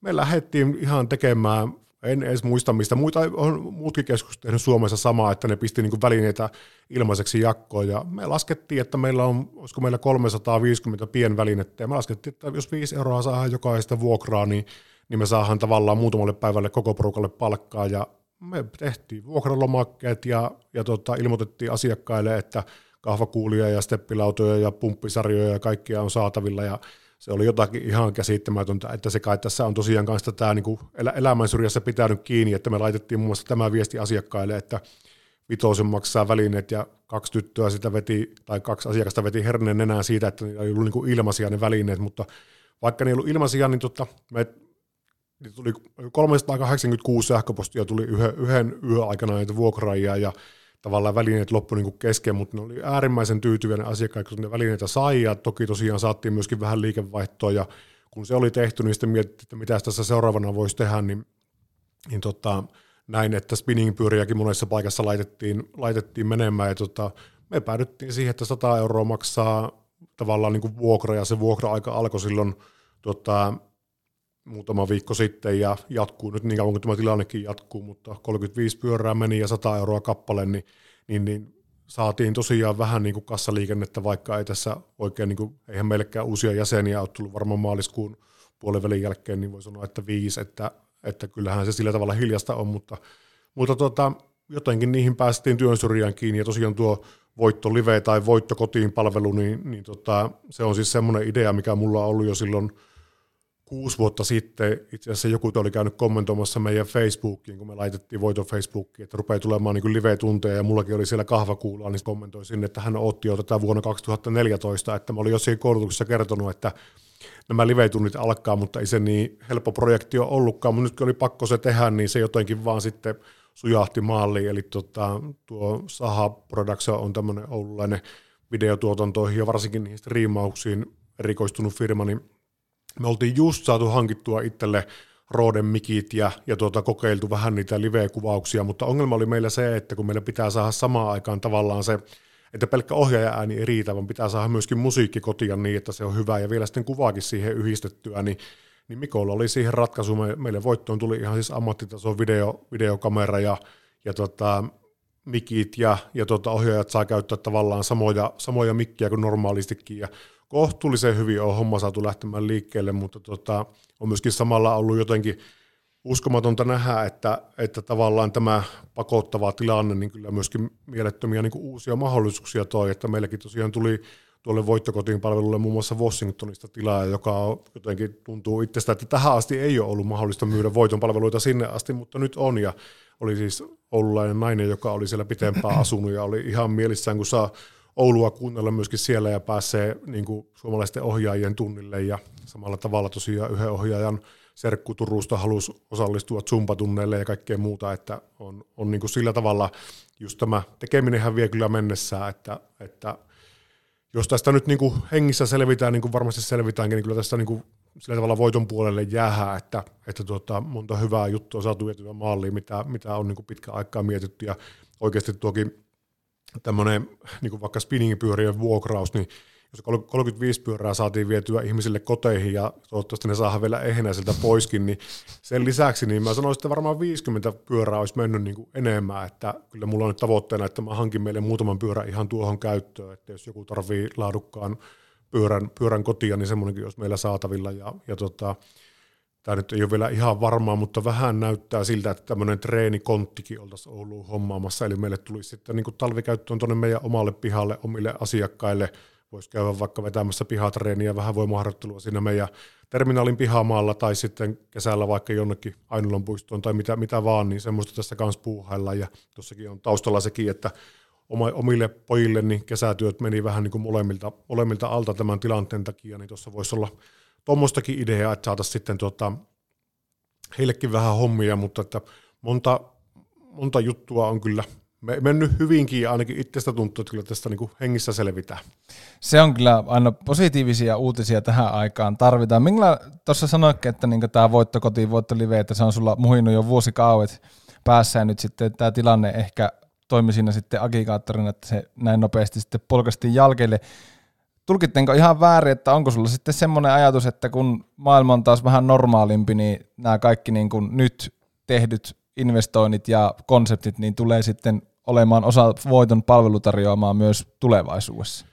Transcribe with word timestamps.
me 0.00 0.16
lähdettiin 0.16 0.78
ihan 0.80 1.08
tekemään, 1.08 1.74
en 2.02 2.22
edes 2.22 2.44
muista 2.44 2.72
mistä, 2.72 2.94
muita 2.94 3.20
on 3.20 3.72
muutkin 3.72 4.04
keskus 4.04 4.38
tehnyt 4.38 4.62
Suomessa 4.62 4.96
samaa, 4.96 5.32
että 5.32 5.48
ne 5.48 5.56
pisti 5.56 5.82
niin 5.82 6.02
välineitä 6.02 6.50
ilmaiseksi 6.90 7.40
jakkoon 7.40 7.88
ja 7.88 8.04
me 8.10 8.26
laskettiin, 8.26 8.80
että 8.80 8.98
meillä 8.98 9.24
on, 9.24 9.50
olisiko 9.56 9.80
meillä 9.80 9.98
350 9.98 11.06
pienvälinettä 11.06 11.82
ja 11.82 11.88
me 11.88 11.94
laskettiin, 11.94 12.34
että 12.34 12.46
jos 12.54 12.72
5 12.72 12.96
euroa 12.96 13.22
saa 13.22 13.46
jokaista 13.46 14.00
vuokraa, 14.00 14.46
niin 14.46 14.66
niin 15.14 15.18
me 15.18 15.26
saadaan 15.26 15.58
tavallaan 15.58 15.98
muutamalle 15.98 16.32
päivälle 16.32 16.70
koko 16.70 16.94
porukalle 16.94 17.28
palkkaa 17.28 17.86
ja 17.86 18.06
me 18.40 18.64
tehtiin 18.78 19.24
vuokralomakkeet 19.24 20.26
ja, 20.26 20.50
ja 20.72 20.84
tota, 20.84 21.14
ilmoitettiin 21.14 21.72
asiakkaille, 21.72 22.38
että 22.38 22.62
kahvakuulia 23.00 23.68
ja 23.68 23.80
steppilautoja 23.80 24.56
ja 24.56 24.70
pumppisarjoja 24.70 25.48
ja 25.48 25.58
kaikkia 25.58 26.02
on 26.02 26.10
saatavilla 26.10 26.62
ja 26.62 26.78
se 27.18 27.32
oli 27.32 27.44
jotakin 27.44 27.82
ihan 27.82 28.12
käsittämätöntä, 28.12 28.88
että 28.88 29.10
se 29.10 29.20
kai 29.20 29.38
tässä 29.38 29.66
on 29.66 29.74
tosiaan 29.74 30.06
kanssa 30.06 30.32
tämä 30.32 30.54
niin 30.54 30.64
elämän 31.14 31.48
syrjässä 31.48 31.80
pitänyt 31.80 32.22
kiinni, 32.22 32.52
että 32.52 32.70
me 32.70 32.78
laitettiin 32.78 33.18
muun 33.18 33.28
muassa 33.28 33.46
tämä 33.46 33.72
viesti 33.72 33.98
asiakkaille, 33.98 34.56
että 34.56 34.80
vitosen 35.48 35.86
maksaa 35.86 36.28
välineet 36.28 36.70
ja 36.70 36.86
kaksi 37.06 37.32
tyttöä 37.32 37.70
sitä 37.70 37.92
veti, 37.92 38.34
tai 38.46 38.60
kaksi 38.60 38.88
asiakasta 38.88 39.24
veti 39.24 39.44
herneen 39.44 39.80
enää 39.80 40.02
siitä, 40.02 40.28
että 40.28 40.46
ei 40.46 40.72
ollut 40.72 40.94
niin 40.94 41.08
ilmaisia 41.08 41.50
ne 41.50 41.60
välineet, 41.60 41.98
mutta 41.98 42.24
vaikka 42.82 43.04
ne 43.04 43.10
ei 43.10 43.12
ollut 43.12 43.28
ilmaisia, 43.28 43.68
niin 43.68 43.78
tota, 43.80 44.06
me 44.32 44.46
niin 45.44 45.54
tuli 45.54 45.72
386 46.12 47.28
sähköpostia 47.28 47.84
tuli 47.84 48.02
yhden, 48.02 48.34
yhden 48.36 48.78
yön 48.90 49.08
aikana 49.08 49.34
näitä 49.34 49.56
vuokraajia 49.56 50.16
ja 50.16 50.32
tavallaan 50.82 51.14
välineet 51.14 51.50
loppui 51.50 51.82
niin 51.82 51.98
kesken, 51.98 52.36
mutta 52.36 52.56
ne 52.56 52.62
oli 52.62 52.82
äärimmäisen 52.82 53.40
tyytyväinen 53.40 53.86
asiakkaat, 53.86 54.28
kun 54.28 54.38
ne 54.38 54.50
välineitä 54.50 54.86
sai 54.86 55.22
ja 55.22 55.34
toki 55.34 55.66
tosiaan 55.66 56.00
saatiin 56.00 56.34
myöskin 56.34 56.60
vähän 56.60 56.82
liikevaihtoa 56.82 57.52
ja 57.52 57.66
kun 58.10 58.26
se 58.26 58.34
oli 58.34 58.50
tehty, 58.50 58.82
niin 58.82 58.94
sitten 58.94 59.08
mietittiin, 59.08 59.44
että 59.44 59.56
mitä 59.56 59.80
tässä 59.80 60.04
seuraavana 60.04 60.54
voisi 60.54 60.76
tehdä, 60.76 61.02
niin, 61.02 61.26
niin 62.10 62.20
tota, 62.20 62.64
näin, 63.06 63.34
että 63.34 63.56
spinning-pyöriäkin 63.56 64.36
monessa 64.36 64.66
paikassa 64.66 65.04
laitettiin, 65.04 65.62
laitettiin 65.76 66.26
menemään 66.26 66.68
ja 66.68 66.74
tota, 66.74 67.10
me 67.50 67.60
päädyttiin 67.60 68.12
siihen, 68.12 68.30
että 68.30 68.44
100 68.44 68.78
euroa 68.78 69.04
maksaa 69.04 69.84
tavallaan 70.16 70.52
niin 70.52 70.60
kuin 70.60 70.76
vuokra 70.76 71.14
ja 71.14 71.24
se 71.24 71.38
vuokra-aika 71.38 71.92
alkoi 71.92 72.20
silloin 72.20 72.54
tota, 73.02 73.54
muutama 74.44 74.88
viikko 74.88 75.14
sitten 75.14 75.60
ja 75.60 75.76
jatkuu 75.88 76.30
nyt 76.30 76.44
niin 76.44 76.56
kauan 76.58 76.72
kuin 76.72 76.80
tämä 76.80 76.96
tilannekin 76.96 77.42
jatkuu, 77.42 77.82
mutta 77.82 78.16
35 78.22 78.78
pyörää 78.78 79.14
meni 79.14 79.38
ja 79.38 79.48
100 79.48 79.78
euroa 79.78 80.00
kappale, 80.00 80.46
niin, 80.46 80.64
niin, 81.08 81.24
niin 81.24 81.54
saatiin 81.86 82.34
tosiaan 82.34 82.78
vähän 82.78 83.02
niin 83.02 83.14
kuin 83.14 83.24
kassaliikennettä, 83.24 84.04
vaikka 84.04 84.38
ei 84.38 84.44
tässä 84.44 84.76
oikein, 84.98 85.28
niin 85.28 85.36
kuin, 85.36 85.54
eihän 85.68 85.86
meillekään 85.86 86.26
uusia 86.26 86.52
jäseniä 86.52 87.00
ole 87.00 87.08
tullut 87.08 87.32
varmaan 87.32 87.60
maaliskuun 87.60 88.16
puolen 88.58 88.82
välin 88.82 89.02
jälkeen, 89.02 89.40
niin 89.40 89.52
voi 89.52 89.62
sanoa, 89.62 89.84
että 89.84 90.06
viisi, 90.06 90.40
että, 90.40 90.70
että 91.02 91.28
kyllähän 91.28 91.66
se 91.66 91.72
sillä 91.72 91.92
tavalla 91.92 92.12
hiljasta 92.12 92.54
on, 92.54 92.66
mutta, 92.66 92.96
mutta 93.54 93.76
tota, 93.76 94.12
jotenkin 94.48 94.92
niihin 94.92 95.16
päästiin 95.16 95.56
työn 95.56 95.76
syrjään 95.76 96.14
kiinni 96.14 96.38
ja 96.38 96.44
tosiaan 96.44 96.74
tuo 96.74 97.04
voitto 97.36 97.74
live 97.74 98.00
tai 98.00 98.26
voitto 98.26 98.54
kotiin 98.54 98.92
palvelu, 98.92 99.32
niin, 99.32 99.70
niin 99.70 99.84
tota, 99.84 100.30
se 100.50 100.64
on 100.64 100.74
siis 100.74 100.92
semmoinen 100.92 101.28
idea, 101.28 101.52
mikä 101.52 101.74
mulla 101.74 102.00
on 102.00 102.06
ollut 102.06 102.26
jo 102.26 102.34
silloin– 102.34 102.72
kuusi 103.64 103.98
vuotta 103.98 104.24
sitten 104.24 104.80
itse 104.92 105.10
asiassa 105.10 105.28
joku 105.28 105.52
oli 105.56 105.70
käynyt 105.70 105.94
kommentoimassa 105.94 106.60
meidän 106.60 106.86
Facebookiin, 106.86 107.58
kun 107.58 107.66
me 107.66 107.74
laitettiin 107.74 108.20
voito 108.20 108.44
Facebookiin, 108.44 109.04
että 109.04 109.16
rupeaa 109.16 109.40
tulemaan 109.40 109.74
niin 109.74 109.92
live-tunteja 109.92 110.54
ja 110.54 110.62
mullakin 110.62 110.94
oli 110.94 111.06
siellä 111.06 111.24
kahvakuulua, 111.24 111.90
niin 111.90 112.04
kommentoi 112.04 112.44
sinne, 112.44 112.64
että 112.64 112.80
hän 112.80 112.96
otti 112.96 113.28
jo 113.28 113.36
tätä 113.36 113.60
vuonna 113.60 113.82
2014, 113.82 114.94
että 114.94 115.12
mä 115.12 115.20
olin 115.20 115.32
jossain 115.32 115.58
koulutuksessa 115.58 116.04
kertonut, 116.04 116.50
että 116.50 116.72
nämä 117.48 117.66
live-tunnit 117.66 118.16
alkaa, 118.16 118.56
mutta 118.56 118.80
ei 118.80 118.86
se 118.86 118.98
niin 118.98 119.38
helppo 119.48 119.72
projekti 119.72 120.18
ole 120.18 120.28
ollutkaan, 120.30 120.74
mutta 120.74 120.84
nyt 120.84 120.96
kun 120.96 121.04
oli 121.04 121.14
pakko 121.14 121.46
se 121.46 121.58
tehdä, 121.58 121.90
niin 121.90 122.08
se 122.08 122.18
jotenkin 122.18 122.64
vaan 122.64 122.80
sitten 122.80 123.14
sujahti 123.54 124.00
maaliin, 124.00 124.48
eli 124.48 124.62
tota, 124.62 125.20
tuo 125.46 125.82
Saha 125.86 126.30
Production 126.30 126.98
on 126.98 127.12
tämmöinen 127.12 127.44
oululainen 127.50 128.00
videotuotantoihin 128.52 129.38
ja 129.38 129.46
varsinkin 129.46 129.84
niihin 129.84 129.98
striimauksiin 129.98 130.86
erikoistunut 131.18 131.74
firma, 131.74 132.04
niin 132.04 132.20
me 133.00 133.08
oltiin 133.08 133.36
just 133.36 133.64
saatu 133.64 133.88
hankittua 133.88 134.40
itselle 134.40 134.86
Roden 135.30 135.64
mikit 135.64 136.14
ja, 136.14 136.30
ja 136.46 136.56
tuota, 136.56 136.82
kokeiltu 136.82 137.30
vähän 137.30 137.54
niitä 137.54 137.80
live-kuvauksia, 137.80 138.64
mutta 138.64 138.86
ongelma 138.86 139.14
oli 139.16 139.26
meillä 139.26 139.50
se, 139.50 139.76
että 139.76 139.96
kun 139.96 140.06
meillä 140.06 140.20
pitää 140.20 140.50
saada 140.50 140.72
samaan 140.72 141.10
aikaan 141.10 141.40
tavallaan 141.40 141.84
se, 141.84 141.98
että 142.54 142.66
pelkkä 142.66 142.94
ohjaaja-ääni 142.94 143.54
ei 143.54 143.64
riitä, 143.64 143.94
vaan 143.94 144.06
pitää 144.06 144.28
saada 144.28 144.48
myöskin 144.48 144.78
musiikki 144.78 145.20
kotia 145.20 145.56
niin, 145.56 145.76
että 145.76 145.92
se 145.92 146.04
on 146.04 146.16
hyvä 146.16 146.38
ja 146.38 146.50
vielä 146.50 146.66
sitten 146.66 146.84
kuvaakin 146.84 147.22
siihen 147.22 147.52
yhdistettyä, 147.52 148.22
niin, 148.22 148.38
niin 148.88 148.98
Mikolla 148.98 149.32
oli 149.32 149.48
siihen 149.48 149.74
ratkaisu. 149.74 150.16
Me, 150.16 150.36
meille 150.36 150.62
voittoon 150.62 150.98
tuli 150.98 151.16
ihan 151.16 151.34
siis 151.34 151.50
ammattitason 151.50 152.18
video, 152.18 152.66
videokamera 152.72 153.40
ja, 153.40 153.56
ja 154.04 154.14
tota, 154.14 154.64
mikit 155.24 155.78
ja, 155.78 155.98
ja 156.14 156.26
tota, 156.26 156.50
ohjaajat 156.50 156.90
saa 156.90 157.04
käyttää 157.04 157.38
tavallaan 157.38 157.84
samoja, 157.84 158.32
samoja 158.38 158.74
mikkiä 158.74 159.08
kuin 159.08 159.20
normaalistikin. 159.20 159.98
Ja 159.98 160.08
kohtuullisen 160.48 161.16
hyvin 161.16 161.42
on 161.42 161.56
homma 161.56 161.78
saatu 161.78 162.04
lähtemään 162.04 162.46
liikkeelle, 162.46 162.92
mutta 162.92 163.20
tota, 163.20 163.66
on 164.00 164.08
myöskin 164.08 164.32
samalla 164.32 164.76
ollut 164.76 164.98
jotenkin 164.98 165.38
uskomatonta 166.04 166.64
nähdä, 166.64 167.04
että, 167.04 167.42
että 167.58 167.82
tavallaan 167.82 168.32
tämä 168.32 168.62
pakottava 168.94 169.52
tilanne 169.52 169.94
niin 169.94 170.10
kyllä 170.10 170.30
myöskin 170.30 170.70
mielettömiä 170.86 171.42
niin 171.42 171.52
uusia 171.54 171.96
mahdollisuuksia 171.96 172.64
toi, 172.64 172.90
että 172.90 173.08
meilläkin 173.08 173.38
tosiaan 173.38 173.72
tuli 173.72 174.02
tuolle 174.44 174.66
voittokotiin 174.66 175.20
palvelulle 175.20 175.58
muun 175.58 175.72
muassa 175.72 175.94
Washingtonista 175.94 176.68
tilaa, 176.68 177.04
joka 177.04 177.58
jotenkin 177.74 178.20
tuntuu 178.24 178.60
itsestä, 178.62 178.92
että 178.92 179.06
tähän 179.06 179.32
asti 179.32 179.58
ei 179.58 179.78
ole 179.78 179.90
ollut 179.90 180.06
mahdollista 180.06 180.46
myydä 180.46 180.74
voiton 180.74 181.00
palveluita 181.00 181.40
sinne 181.40 181.66
asti, 181.66 181.92
mutta 181.92 182.18
nyt 182.18 182.36
on, 182.36 182.58
ja 182.58 182.72
oli 183.20 183.36
siis 183.36 183.64
oululainen 183.92 184.40
nainen, 184.40 184.68
joka 184.68 184.92
oli 184.92 185.08
siellä 185.08 185.24
pitempään 185.24 185.78
asunut, 185.78 186.12
ja 186.12 186.22
oli 186.24 186.40
ihan 186.40 186.70
mielissään, 186.70 187.16
kun 187.16 187.26
saa 187.26 187.50
Oulua 187.96 188.30
kuunnella 188.30 188.70
myöskin 188.70 188.98
siellä 188.98 189.30
ja 189.30 189.40
pääsee 189.40 189.96
niin 190.06 190.24
kuin 190.24 190.46
suomalaisten 190.54 191.02
ohjaajien 191.02 191.54
tunnille. 191.54 192.02
Ja 192.02 192.18
samalla 192.46 192.76
tavalla 192.76 193.08
tosiaan 193.08 193.52
yhden 193.52 193.70
ohjaajan 193.70 194.20
serkku 194.54 194.94
Turusta 194.94 195.36
halusi 195.36 195.72
osallistua 195.90 196.40
zumpatunneille 196.40 197.18
ja 197.18 197.24
kaikkea 197.24 197.58
muuta, 197.58 197.92
että 197.92 198.22
on, 198.38 198.64
on 198.76 198.90
niin 198.90 199.00
kuin 199.00 199.10
sillä 199.10 199.32
tavalla 199.32 199.70
just 200.20 200.38
tämä 200.38 200.62
tekeminenhän 200.78 201.36
vie 201.36 201.48
kyllä 201.48 201.68
mennessään, 201.68 202.30
että, 202.30 202.60
että 202.80 203.18
jos 204.14 204.28
tästä 204.28 204.52
nyt 204.52 204.66
niin 204.66 204.78
kuin 204.78 204.94
hengissä 205.12 205.46
selvitään, 205.46 205.92
niin 205.92 206.02
kuin 206.02 206.12
varmasti 206.12 206.42
selvitäänkin, 206.42 206.96
niin 206.96 207.04
kyllä 207.04 207.16
tästä 207.16 207.36
niin 207.36 207.46
kuin 207.46 207.62
sillä 207.98 208.14
tavalla 208.14 208.38
voiton 208.38 208.66
puolelle 208.66 209.02
jäähää, 209.02 209.56
että, 209.56 209.84
että 210.06 210.24
tuota, 210.24 210.60
monta 210.60 210.96
hyvää 210.96 211.28
juttua 211.28 211.58
on 211.58 211.62
saatu 211.62 211.86
vietyä 211.86 212.12
maaliin, 212.12 212.54
mitä, 212.54 212.84
mitä 212.88 213.16
on 213.16 213.28
niin 213.28 213.36
kuin 213.36 213.46
pitkä 213.46 213.72
aikaa 213.72 214.02
mietitty, 214.02 214.46
ja 214.46 214.56
oikeasti 215.00 215.32
tuokin 215.32 215.84
tämmöinen 216.62 217.08
niin 217.42 217.60
vaikka 217.60 217.80
spinningipyörien 217.80 218.58
vuokraus, 218.58 219.14
niin 219.14 219.28
jos 219.74 220.06
35 220.06 220.60
pyörää 220.60 220.94
saatiin 220.94 221.28
vietyä 221.28 221.62
ihmisille 221.62 221.98
koteihin 221.98 222.52
ja 222.52 222.72
toivottavasti 222.88 223.28
ne 223.28 223.34
saadaan 223.34 223.62
vielä 223.62 223.80
ehjänä 223.80 224.12
sieltä 224.12 224.34
poiskin, 224.42 224.86
niin 224.86 224.98
sen 225.42 225.64
lisäksi 225.64 226.06
niin 226.06 226.22
mä 226.22 226.34
sanoisin, 226.34 226.58
että 226.58 226.68
varmaan 226.68 227.00
50 227.00 227.52
pyörää 227.52 228.00
olisi 228.00 228.16
mennyt 228.16 228.42
niin 228.42 228.54
kuin 228.54 228.68
enemmän, 228.74 229.26
että 229.26 229.54
kyllä 229.70 229.86
mulla 229.86 230.04
on 230.04 230.08
nyt 230.08 230.16
tavoitteena, 230.16 230.64
että 230.64 230.82
mä 230.82 230.94
hankin 230.94 231.22
meille 231.22 231.40
muutaman 231.40 231.78
pyörän 231.78 232.08
ihan 232.08 232.28
tuohon 232.28 232.58
käyttöön, 232.58 233.12
että 233.12 233.32
jos 233.32 233.46
joku 233.46 233.64
tarvii 233.64 234.08
laadukkaan 234.16 234.76
pyörän, 235.30 235.70
pyörän 235.78 236.04
kotia, 236.04 236.36
niin 236.36 236.46
semmoinenkin 236.46 236.84
olisi 236.84 237.00
meillä 237.00 237.16
saatavilla 237.16 237.72
ja, 237.72 237.94
ja 238.08 238.16
tota, 238.16 238.54
tämä 239.42 239.56
nyt 239.56 239.72
ei 239.72 239.82
ole 239.82 239.90
vielä 239.90 240.08
ihan 240.08 240.40
varmaa, 240.40 240.76
mutta 240.76 241.04
vähän 241.04 241.40
näyttää 241.40 241.84
siltä, 241.84 242.10
että 242.10 242.22
tämmöinen 242.26 242.58
treenikonttikin 242.58 243.60
oltaisiin 243.60 243.92
Ouluun 243.92 244.26
hommaamassa, 244.26 244.86
eli 244.86 244.96
meille 244.96 245.16
tulisi 245.16 245.48
sitten 245.48 245.76
niin 245.76 245.84
kuin 245.84 245.94
talvikäyttöön 245.98 246.58
tuonne 246.58 246.74
meidän 246.74 247.00
omalle 247.02 247.32
pihalle, 247.32 247.78
omille 247.84 248.14
asiakkaille, 248.20 248.92
voisi 249.34 249.50
käydä 249.50 249.78
vaikka 249.78 250.02
vetämässä 250.02 250.44
pihatreeniä, 250.44 251.16
vähän 251.16 251.34
voimaharjoittelua 251.34 252.00
siinä 252.00 252.20
meidän 252.20 252.48
terminaalin 252.90 253.36
pihamaalla 253.36 253.94
tai 253.94 254.14
sitten 254.14 254.58
kesällä 254.70 255.08
vaikka 255.08 255.32
jonnekin 255.32 255.74
Ainulan 255.88 256.24
puistoon 256.24 256.62
tai 256.62 256.72
mitä, 256.72 256.96
mitä 256.96 257.24
vaan, 257.24 257.48
niin 257.48 257.60
semmoista 257.60 257.94
tässä 257.94 258.16
kanssa 258.16 258.40
puuhaillaan 258.40 258.98
ja 258.98 259.06
tuossakin 259.34 259.70
on 259.70 259.80
taustalla 259.80 260.20
sekin, 260.20 260.50
että 260.50 260.70
omille 261.28 261.88
pojille 261.88 262.42
niin 262.42 262.64
kesätyöt 262.64 263.20
meni 263.20 263.44
vähän 263.44 263.62
niin 263.62 263.70
kuin 263.70 263.82
molemmilta, 263.82 264.32
molemmilta 264.48 264.86
alta 264.86 265.14
tämän 265.14 265.40
tilanteen 265.40 265.84
takia, 265.84 266.18
niin 266.18 266.28
tuossa 266.28 266.52
voisi 266.52 266.76
olla 266.76 266.88
tuommoistakin 267.44 267.98
ideaa, 267.98 268.32
että 268.32 268.44
saataisiin 268.44 268.72
sitten 268.72 268.98
tuota, 268.98 269.32
heillekin 270.58 270.92
vähän 270.92 271.16
hommia, 271.16 271.56
mutta 271.56 271.82
että 271.82 272.00
monta, 272.40 272.80
monta 273.50 273.80
juttua 273.80 274.28
on 274.28 274.40
kyllä 274.40 274.64
mennyt 275.20 275.58
hyvinkin 275.58 276.00
ja 276.00 276.12
ainakin 276.12 276.40
itsestä 276.40 276.72
tuntuu, 276.72 277.02
että 277.02 277.10
kyllä 277.10 277.24
tästä 277.24 277.48
niin 277.48 277.70
hengissä 277.80 278.12
selvitään. 278.12 278.60
Se 279.20 279.42
on 279.42 279.54
kyllä 279.54 279.84
aina 279.86 280.12
positiivisia 280.12 280.96
uutisia 280.96 281.42
tähän 281.42 281.72
aikaan 281.72 282.16
tarvitaan. 282.16 282.62
Minkä 282.62 283.00
tuossa 283.24 283.46
sanoitkin, 283.46 283.88
että 283.88 284.06
niin 284.06 284.30
tämä 284.32 284.52
voitto 284.52 284.80
kotiin, 284.80 285.10
voitto 285.10 285.38
live, 285.38 285.58
että 285.58 285.74
se 285.74 285.84
on 285.84 285.92
sulla 285.92 286.16
muhinut 286.18 286.54
jo 286.54 286.66
vuosikauet 286.66 287.42
päässä 287.84 288.18
ja 288.18 288.24
nyt 288.24 288.38
sitten 288.38 288.72
tämä 288.72 288.92
tilanne 288.92 289.30
ehkä 289.30 289.72
toimi 290.08 290.32
siinä 290.32 290.52
sitten 290.52 290.82
agikaattorina, 290.82 291.50
että 291.50 291.68
se 291.68 291.90
näin 291.96 292.20
nopeasti 292.20 292.60
sitten 292.60 292.80
polkastiin 292.88 293.34
jalkeille. 293.34 293.80
Tulkittenko 294.66 295.12
ihan 295.12 295.40
väärin, 295.40 295.72
että 295.72 295.94
onko 295.94 296.10
sulla 296.10 296.28
sitten 296.28 296.54
semmoinen 296.54 296.92
ajatus, 296.92 297.26
että 297.26 297.48
kun 297.48 297.84
maailma 297.96 298.32
on 298.32 298.44
taas 298.44 298.64
vähän 298.64 298.86
normaalimpi, 298.86 299.54
niin 299.54 299.86
nämä 299.96 300.18
kaikki 300.18 300.52
niin 300.52 300.68
kuin 300.68 300.96
nyt 300.96 301.34
tehdyt 301.66 302.16
investoinnit 302.36 303.08
ja 303.08 303.34
konseptit, 303.46 303.98
niin 303.98 304.14
tulee 304.14 304.42
sitten 304.42 304.82
olemaan 305.06 305.44
osa 305.44 305.74
voiton 305.88 306.22
palvelutarjoamaa 306.22 307.14
myös 307.14 307.46
tulevaisuudessa? 307.60 308.46